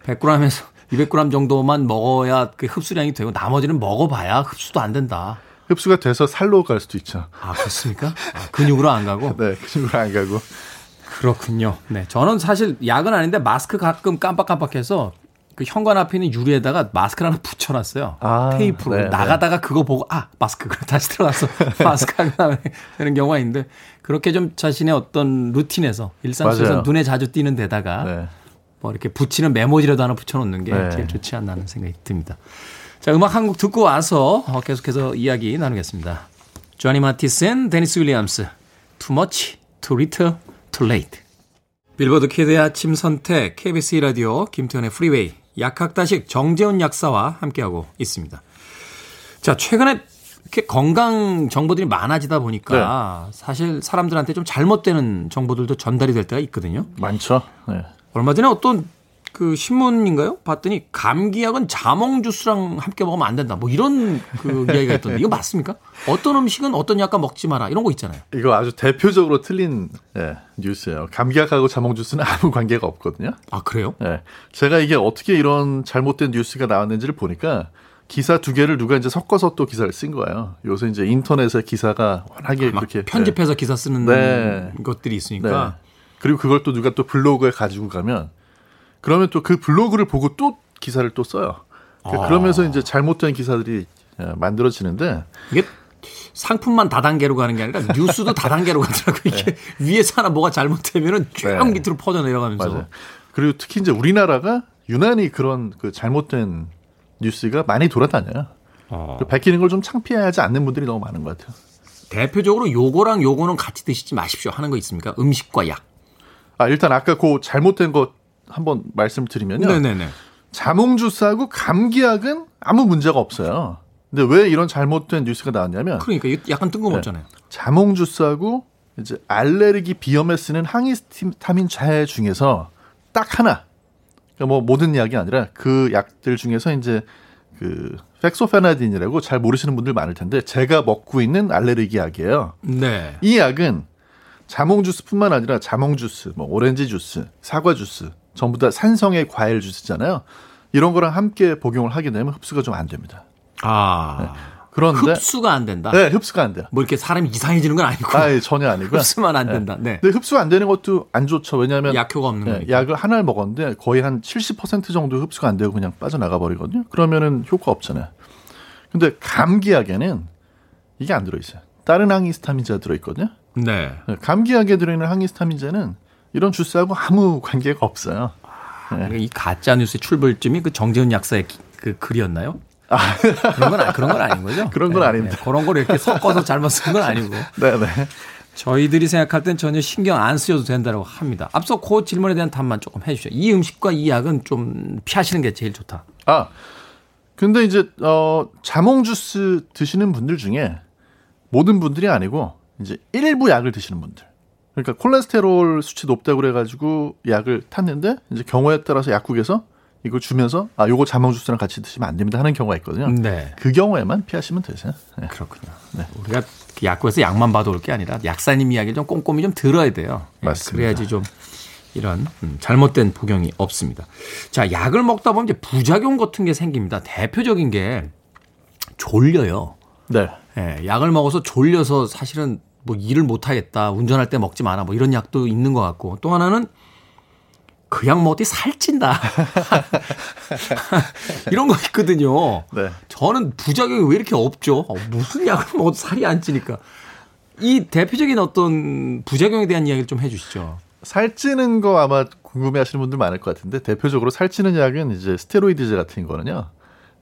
[0.07, 0.65] 100g에서
[0.97, 5.39] 200g 정도만 먹어야 그 흡수량이 되고 나머지는 먹어봐야 흡수도 안 된다.
[5.69, 7.27] 흡수가 돼서 살로 갈 수도 있죠.
[7.41, 8.09] 아 그렇습니까?
[8.09, 10.41] 아, 근육으로 안 가고 네, 근육으로 안 가고.
[11.19, 11.77] 그렇군요.
[11.89, 15.13] 네, 저는 사실 약은 아닌데 마스크 가끔 깜빡깜빡해서
[15.55, 18.17] 그 현관 앞에 있는 유리에다가 마스크를 하나 붙여놨어요.
[18.21, 21.47] 아, 테이프로 네, 나가다가 그거 보고 아 마스크 그래 다시 들어가서
[21.85, 22.59] 마스크 하고 나면
[22.99, 23.69] 되는 경우가 있는데
[24.03, 26.83] 그렇게 좀 자신의 어떤 루틴에서 일상 속에서.
[26.85, 28.29] 눈에 자주 띄는 데다가 네.
[28.85, 30.91] 뭐 이렇게 붙이는 메모지라도 하나 붙여놓는 게 네.
[30.91, 32.37] 제일 좋지 않나 하는 생각이 듭니다.
[33.01, 36.29] 자 음악 한 곡 듣고 와서 어, 계속해서 이야기 나누겠습니다.
[36.77, 38.47] 조니 마티스 and 데니스 윌리엄스
[38.99, 40.35] Too Much, Too Little,
[40.71, 41.21] Too Late
[41.97, 48.43] 빌보드 kid의 아침 선택 KBS 라디오 김태훈의 Freeway 약학다식 정재훈 약사와 함께하고 있습니다.
[49.41, 50.03] 자 최근에
[50.43, 56.85] 이렇게 건강 정보들이 많아지다 보니까 사실 사람들한테 좀 잘못되는 정보들도 전달이 될 때가 있거든요.
[56.99, 57.41] 많죠.
[57.67, 57.83] 네.
[58.15, 58.89] 얼마 전에 어떤
[59.33, 60.37] 그 신문인가요?
[60.45, 63.57] 봤더니 감기약은 자몽 주스랑 함께 먹으면 안 된다.
[63.57, 65.75] 뭐 이런 그 이야기가 있던데 이거 맞습니까?
[66.09, 68.21] 어떤 음식은 어떤 약과 먹지 마라 이런 거 있잖아요.
[68.33, 71.09] 이거 아주 대표적으로 틀린 예, 뉴스예요.
[71.11, 73.33] 감기약하고 자몽 주스는 아무 관계가 없거든요.
[73.51, 73.97] 아 그래요?
[74.05, 74.23] 예.
[74.53, 77.71] 제가 이게 어떻게 이런 잘못된 뉴스가 나왔는지를 보니까
[78.07, 80.55] 기사 두 개를 누가 이제 섞어서 또 기사를 쓴 거예요.
[80.65, 84.71] 요새 이제 인터넷에 기사가 워낙에 막 그렇게 편집해서 기사 쓰는 네.
[84.85, 85.17] 것들이 네.
[85.17, 85.84] 있으니까 네.
[86.25, 88.31] 그리고 그걸 또 누가 또 블로그에 가지고 가면
[89.03, 91.57] 그러면 또 그 블로그를 보고 또 기사를 또 써요.
[92.03, 92.29] 그러니까 아.
[92.29, 93.85] 그러면서 이제 잘못된 기사들이
[94.21, 95.23] 예, 만들어지는데
[95.53, 95.65] 이게
[96.33, 101.63] 상품만 다단계로 가는 게 아니라 뉴스도 다단계로 가더라고 이게 위에서 하나 뭐가 잘못되면은 쭉 네.
[101.63, 102.87] 밑으로 퍼져 내려가면서 맞아요.
[103.33, 106.69] 그리고 특히 이제 우리나라가 유난히 그런 그 잘못된
[107.21, 108.47] 뉴스가 많이 돌아다녀요.
[108.89, 109.17] 어.
[109.19, 111.55] 그 밝히는 걸 좀 창피하지 않는 분들이 너무 많은 것 같아요.
[112.09, 115.15] 대표적으로 요거랑 요거는 같이 드시지 마십시오 하는 거 있습니까?
[115.19, 115.83] 음식과 약.
[116.59, 118.13] 아 일단 아까 그 잘못된 거
[118.49, 119.67] 한번 말씀드리면요.
[119.67, 120.09] 네네네.
[120.53, 123.79] 자몽 주스하고 감기약은 아무 문제가 없어요.
[124.11, 127.25] 근데 왜 이런 잘못된 뉴스가 나왔냐면 그러니까 약간 뜬금없잖아요.
[127.49, 128.65] 자몽 주스하고
[128.99, 132.71] 이제 알레르기 비염에 쓰는 항히스타민 자해 중에서
[133.13, 133.65] 딱 하나.
[134.37, 137.03] 그러니까 뭐 모든 약이 아니라 그 약들 중에서 이제
[137.59, 142.55] 그 팩소페나딘이라고 잘 모르시는 분들 많을 텐데 제가 먹고 있는 알레르기 약이에요.
[142.63, 143.17] 네.
[143.21, 143.85] 이 약은
[144.47, 150.23] 자몽 주스뿐만 아니라 자몽 주스, 뭐 오렌지 주스, 사과 주스 전부 다 산성의 과일 주스잖아요.
[150.73, 153.25] 이런 거랑 함께 복용을 하게 되면 흡수가 좀 안 됩니다.
[153.63, 154.35] 아
[154.71, 155.93] 그런데 흡수가 안 된다.
[155.93, 156.65] 네, 흡수가 안 돼요.
[156.73, 158.99] 뭐 이렇게 사람이 이상해지는 건 아니고 아, 예, 전혀 아니고요.
[158.99, 159.77] 흡수만 안 된다.
[159.79, 159.99] 네.
[160.01, 161.59] 근데 흡수가 안 되는 것도 안 좋죠.
[161.59, 162.73] 왜냐하면 약효가 없는 예, 거니까.
[162.73, 166.83] 약을 하나를 먹었는데 거의 한 70% 정도 흡수가 안 되고 그냥 빠져나가 버리거든요.
[166.91, 168.09] 그러면은 효과 없잖아요.
[168.91, 170.27] 근데 감기약에는
[170.99, 171.61] 이게 안 들어 있어요.
[171.85, 173.29] 다른 항히스타민제가 들어 있거든요.
[173.55, 173.93] 네.
[174.09, 175.95] 예, 감기약에 들어있는 항히스타민제는
[176.33, 178.33] 이런 주스하고 아무 관계가 없어요.
[178.89, 182.61] 그러니까 이 가짜 뉴스의 출발점이 그 정재훈 약사의 기- 그 글이었나요?
[183.55, 184.69] 그런 건 아- 그런 건 아닌 거죠?
[184.71, 185.37] 그런 건 네, 아닙니다.
[185.37, 185.43] 네.
[185.45, 187.31] 그런 걸 이렇게 섞어서 잘못 쓴 건 아니고
[187.61, 187.87] 네 네.
[188.55, 191.49] 저희들이 생각할 땐 전혀 신경 안 쓰셔도 된다고 합니다.
[191.53, 193.31] 앞서 그 질문에 대한 답만 조금 해주시죠.
[193.33, 196.05] 이 음식과 이 약은 좀 피하시는 게 제일 좋다.
[196.27, 196.49] 아,
[197.35, 200.77] 근데 이제 어 자몽 주스 드시는 분들 중에
[201.49, 204.25] 모든 분들이 아니고 이제 일부 약을 드시는 분들.
[204.75, 209.65] 그러니까 콜레스테롤 수치 높다고 그래가지고 약을 탔는데 이제 경우에 따라서 약국에서
[210.03, 213.09] 이걸 주면서 아 요거 자몽 주스랑 같이 드시면 안 됩니다 하는 경우가 있거든요.
[213.09, 213.53] 네.
[213.57, 214.93] 그 경우에만 피하시면 되세요.
[215.19, 215.29] 네.
[215.29, 215.73] 그렇군요.
[216.19, 216.43] 우리가
[216.77, 220.27] 그 약국에서 약만 봐도 올 게 아니라 약사님 이야기를 좀 꼼꼼히 좀 들어야 돼요.
[220.43, 220.77] 예, 맞습니다.
[220.77, 221.23] 그래야지 좀
[221.95, 224.07] 이런 음, 잘못된 복용이 없습니다.
[224.51, 227.01] 자, 약을 먹다 보면 이제 부작용 같은 게 생깁니다.
[227.05, 228.11] 대표적인 게
[228.97, 229.77] 졸려요.
[230.09, 230.29] 네.
[230.57, 233.91] 예, 약을 먹어서 졸려서 사실은 뭐 일을 못 하겠다.
[233.91, 234.85] 운전할 때 먹지 마라.
[234.85, 236.19] 뭐 이런 약도 있는 것 같고.
[236.21, 236.67] 또 하나는
[237.89, 239.21] 그 약 먹더니 살찐다.
[241.51, 242.65] 이런 거 있거든요.
[242.73, 242.91] 네.
[243.09, 244.81] 저는 부작용이 왜 이렇게 없죠?
[244.89, 246.79] 어, 무슨 약을 먹어도 살이 안 찌니까.
[247.61, 250.79] 이 대표적인 어떤 부작용에 대한 이야기를 좀 해주시죠.
[251.05, 256.71] 살찌는 거 아마 궁금해하시는 분들 많을 것 같은데 대표적으로 살찌는 약은 이제 스테로이드제 같은 거는요.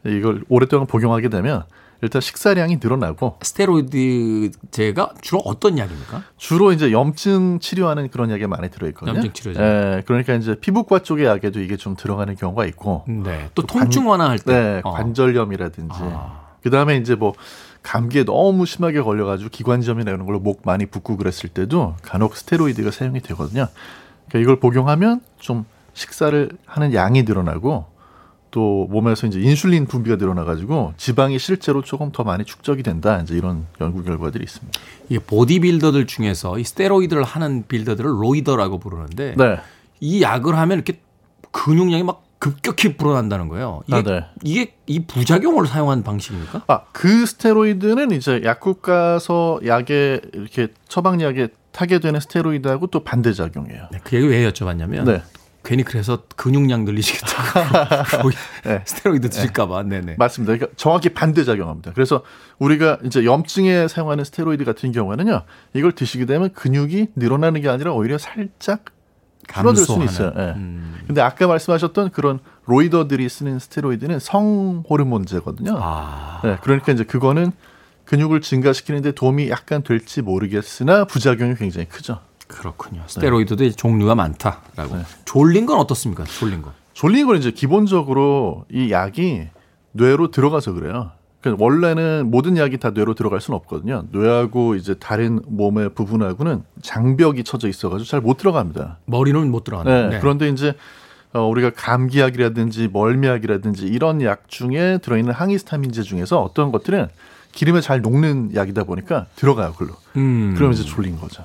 [0.07, 1.65] 이걸 오랫동안 복용하게 되면
[2.03, 6.25] 일단 식사량이 늘어나고 스테로이드제가 주로 어떤 약입니까?
[6.37, 9.15] 주로 이제 염증 치료하는 그런 약이 많이 들어 있거든요.
[9.15, 9.63] 염증 치료제.
[9.63, 13.05] 예, 그러니까 이제 피부과 쪽의 약에도 이게 좀 들어가는 경우가 있고.
[13.07, 13.49] 네.
[13.55, 14.53] 또 통증 완화할 때.
[14.53, 14.91] 네, 어.
[14.91, 15.95] 관절염이라든지.
[16.01, 16.43] 아.
[16.61, 17.35] 그 다음에 이제 뭐
[17.85, 23.21] 감기에 너무 심하게 걸려가지고 기관지염이나 이런 걸로 목 많이 붓고 그랬을 때도 간혹 스테로이드가 사용이
[23.21, 23.69] 되거든요.
[24.29, 27.92] 그러니까 이걸 복용하면 좀 식사를 하는 양이 늘어나고
[28.53, 33.19] 또 몸에서 이제 인슐린 분비가 늘어나 가지고 지방이 실제로 조금 더 많이 축적이 된다.
[33.21, 34.79] 이제 이런 연구 결과들이 있습니다.
[35.09, 39.59] 이게 보디빌더들 중에서 이 스테로이드를 하는 빌더들을 로이더라고 부르는데 네.
[40.01, 41.01] 이 약을 하면 이렇게
[41.51, 43.83] 근육량이 막 급격히 불어난다는 거예요.
[43.87, 44.25] 이게, 아, 네.
[44.43, 46.65] 이게 이 부작용을 사용한 방식입니까?
[46.67, 53.89] 아, 그 스테로이드는 이제 약국 가서 약에 이렇게 처방약에 타게 되는 스테로이드하고 또 반대 작용이에요.
[53.93, 55.23] 네, 그 얘기 왜 여쭤봤냐면 네.
[55.65, 57.61] 괜히 그래서 근육량 늘리시겠다고
[58.29, 58.35] 로이-
[58.67, 58.83] 네.
[58.87, 59.85] 스테로이드 드실까봐.
[59.85, 60.17] 네네.
[60.19, 60.55] 맞습니다.
[60.55, 61.93] 그러니까 정확히 반대 작용합니다.
[61.95, 62.23] 그래서
[62.59, 65.43] 우리가 이제 염증에 사용하는 스테로이드 같은 경우에는요,
[65.75, 68.85] 이걸 드시게 되면 근육이 늘어나는 게 아니라 오히려 살짝
[69.53, 70.33] 줄어들 수는 있어요.
[70.37, 70.41] 예.
[70.57, 70.97] 음.
[71.07, 75.77] 근데 아까 말씀하셨던 그런 로이더들이 쓰는 스테로이드는 성 호르몬제거든요.
[75.81, 77.51] 아, 네, 그러니까 이제 그거는
[78.05, 82.21] 근육을 증가시키는데 도움이 약간 될지 모르겠으나 부작용이 굉장히 크죠.
[82.53, 83.03] 그렇군요.
[83.07, 84.97] 스테로이드도 이제 종류가 많다라고.
[84.97, 85.03] 네.
[85.25, 86.25] 졸린 건 어떻습니까?
[86.25, 86.73] 졸린 거.
[86.93, 89.49] 졸린 건 이제 기본적으로 이 약이
[89.93, 91.11] 뇌로 들어가서 그래요.
[91.41, 94.05] 그러니까 원래는 모든 약이 다 뇌로 들어갈 수는 없거든요.
[94.13, 98.99] 뇌하고 이제 다른 몸의 부분하고는 장벽이 쳐져 있어가지고 잘 못 들어갑니다.
[99.07, 100.09] 머리는 못 들어간다.
[100.09, 100.75] 네, 그런데 이제
[101.33, 107.09] 어, 우리가 감기약이라든지 멀미약이라든지 이런 약 중에 들어있는 항히스타민제 중에서 어떤 것들은
[107.53, 109.95] 기름에 잘 녹는 약이다 보니까 들어가요, 글로.
[110.17, 110.53] 음.
[110.57, 111.43] 그러면 이제 졸린 거죠.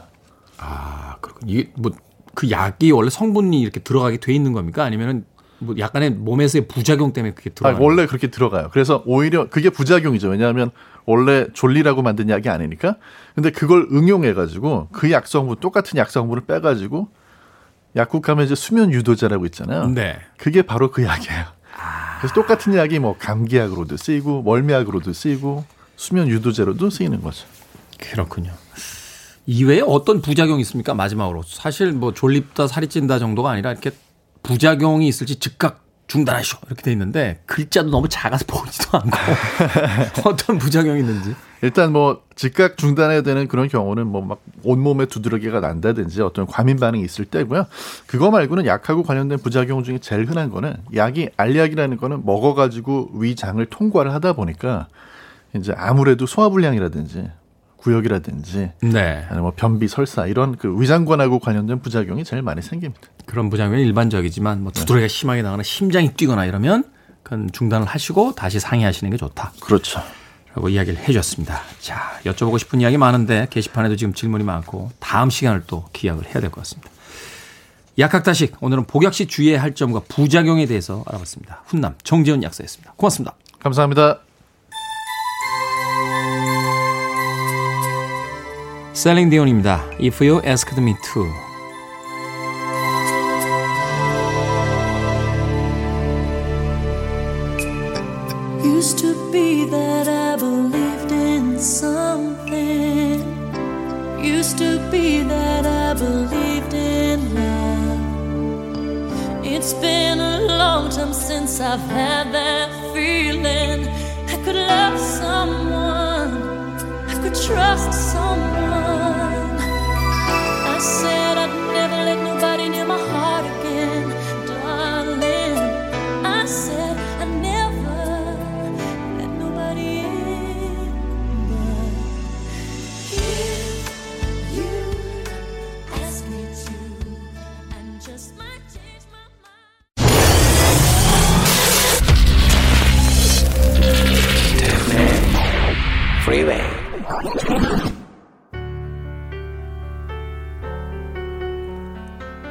[0.57, 1.49] 아, 그렇군.
[1.49, 1.91] 이게 뭐
[2.37, 4.83] 그 약이 원래 성분이 이렇게 들어가게 돼 있는 겁니까?
[4.83, 5.25] 아니면은
[5.57, 7.79] 뭐 약간의 몸에서의 부작용 때문에 그게 아, 들어가?
[7.83, 8.69] 원래 그렇게 들어가요.
[8.71, 10.27] 그래서 오히려 그게 부작용이죠.
[10.27, 10.69] 왜냐하면
[11.05, 12.97] 원래 졸리라고 만든 약이 아니니까.
[13.33, 17.09] 근데 그걸 응용해 가지고 그 약성분 똑같은 약성분을 빼 가지고
[17.95, 19.87] 약국하면 이제 수면 유도제라고 있잖아요.
[19.87, 20.19] 네.
[20.37, 21.43] 그게 바로 그 약이에요.
[22.19, 27.47] 그래서 똑같은 약이 뭐 감기약으로도 쓰이고 멀미약으로도 쓰이고 수면 유도제로도 쓰이는 거죠.
[27.99, 28.51] 그렇군요.
[29.47, 30.93] 이외에 어떤 부작용이 있습니까?
[30.93, 33.91] 마지막으로 사실 뭐 졸립다 살이 찐다 정도가 아니라 이렇게
[34.43, 39.09] 부작용이 있을지 즉각 중단하시오 이렇게 돼 있는데 글자도 너무 작아서 보이지도 않고
[40.29, 41.33] 어떤 부작용이 있는지.
[41.61, 47.03] 일단 뭐 즉각 중단해야 되는 그런 경우는 뭐 막 온몸에 두드러기가 난다든지 어떤 과민 반응이
[47.03, 47.65] 있을 때고요.
[48.05, 53.65] 그거 말고는 약하고 관련된 부작용 중에 제일 흔한 거는 약이 알약이라는 거는 먹어 가지고 위장을
[53.65, 54.87] 통과를 하다 보니까
[55.55, 57.29] 이제 아무래도 소화불량이라든지
[57.87, 59.23] 구역이라든지 네.
[59.27, 63.01] 아니면 뭐 변비, 설사 이런 그 위장관하고 관련된 부작용이 제일 많이 생깁니다.
[63.25, 66.83] 그런 부작용이 일반적이지만 뭐 두드러기가 심하게 나거나 심장이 뛰거나 이러면
[67.23, 69.53] 그건 중단을 하시고 다시 상의하시는 게 좋다.
[69.61, 70.01] 그렇죠.
[70.53, 71.61] 라고 이야기를 해주셨습니다.
[71.79, 76.49] 자, 여쭤보고 싶은 이야기 많은데 게시판에도 지금 질문이 많고 다음 시간을 또 기약을 해야 될
[76.49, 76.89] 것 같습니다.
[77.99, 81.63] 약학다식 오늘은 복약 시 주의해야 할 점과 부작용에 대해서 알아봤습니다.
[81.65, 82.93] 훈남 정재훈 약사였습니다.
[82.97, 83.35] 고맙습니다.
[83.59, 84.26] 감사합니다.
[88.96, 89.84] 셀링 디온입니다.
[89.98, 91.26] If you asked me to.
[98.64, 103.22] Used to be that I believed in something.
[104.20, 108.00] Used to be that I believed in love.
[109.44, 113.88] It's been a long time since I've had that feeling.
[114.28, 116.32] I could love someone.
[117.08, 118.45] I could trust someone.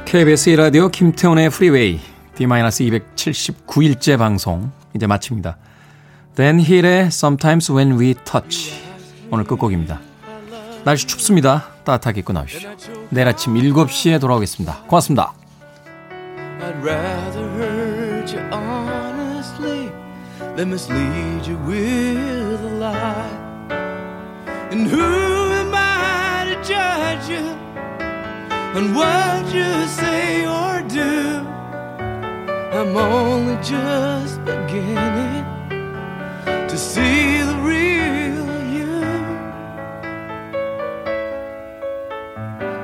[0.07, 1.99] KBS 1라디오 김태훈의 프리웨이
[2.35, 5.57] D-279일째 방송 이제 마칩니다.
[6.33, 8.81] Dan Hill의 Sometimes When We Touch
[9.29, 9.99] 오늘 끝곡입니다.
[10.85, 11.65] 날씨 춥습니다.
[11.83, 12.69] 따뜻하게 입고 나오십시오.
[13.09, 14.83] 내일 아침 7시에 돌아오겠습니다.
[14.83, 15.33] 고맙습니다.
[16.61, 19.91] I'd rather hurt you honestly
[20.55, 23.27] than mislead you with a lie.
[24.71, 25.03] And who
[25.51, 27.66] am I to judge you
[28.75, 31.45] on what you say or do?
[32.77, 35.45] I'm only just beginning
[36.67, 39.01] to see the real you.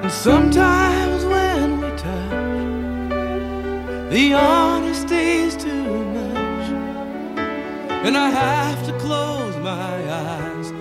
[0.02, 3.10] And sometimes when we touch,
[4.12, 6.70] the honesty's too much,
[8.06, 10.72] and I have to close my eyes.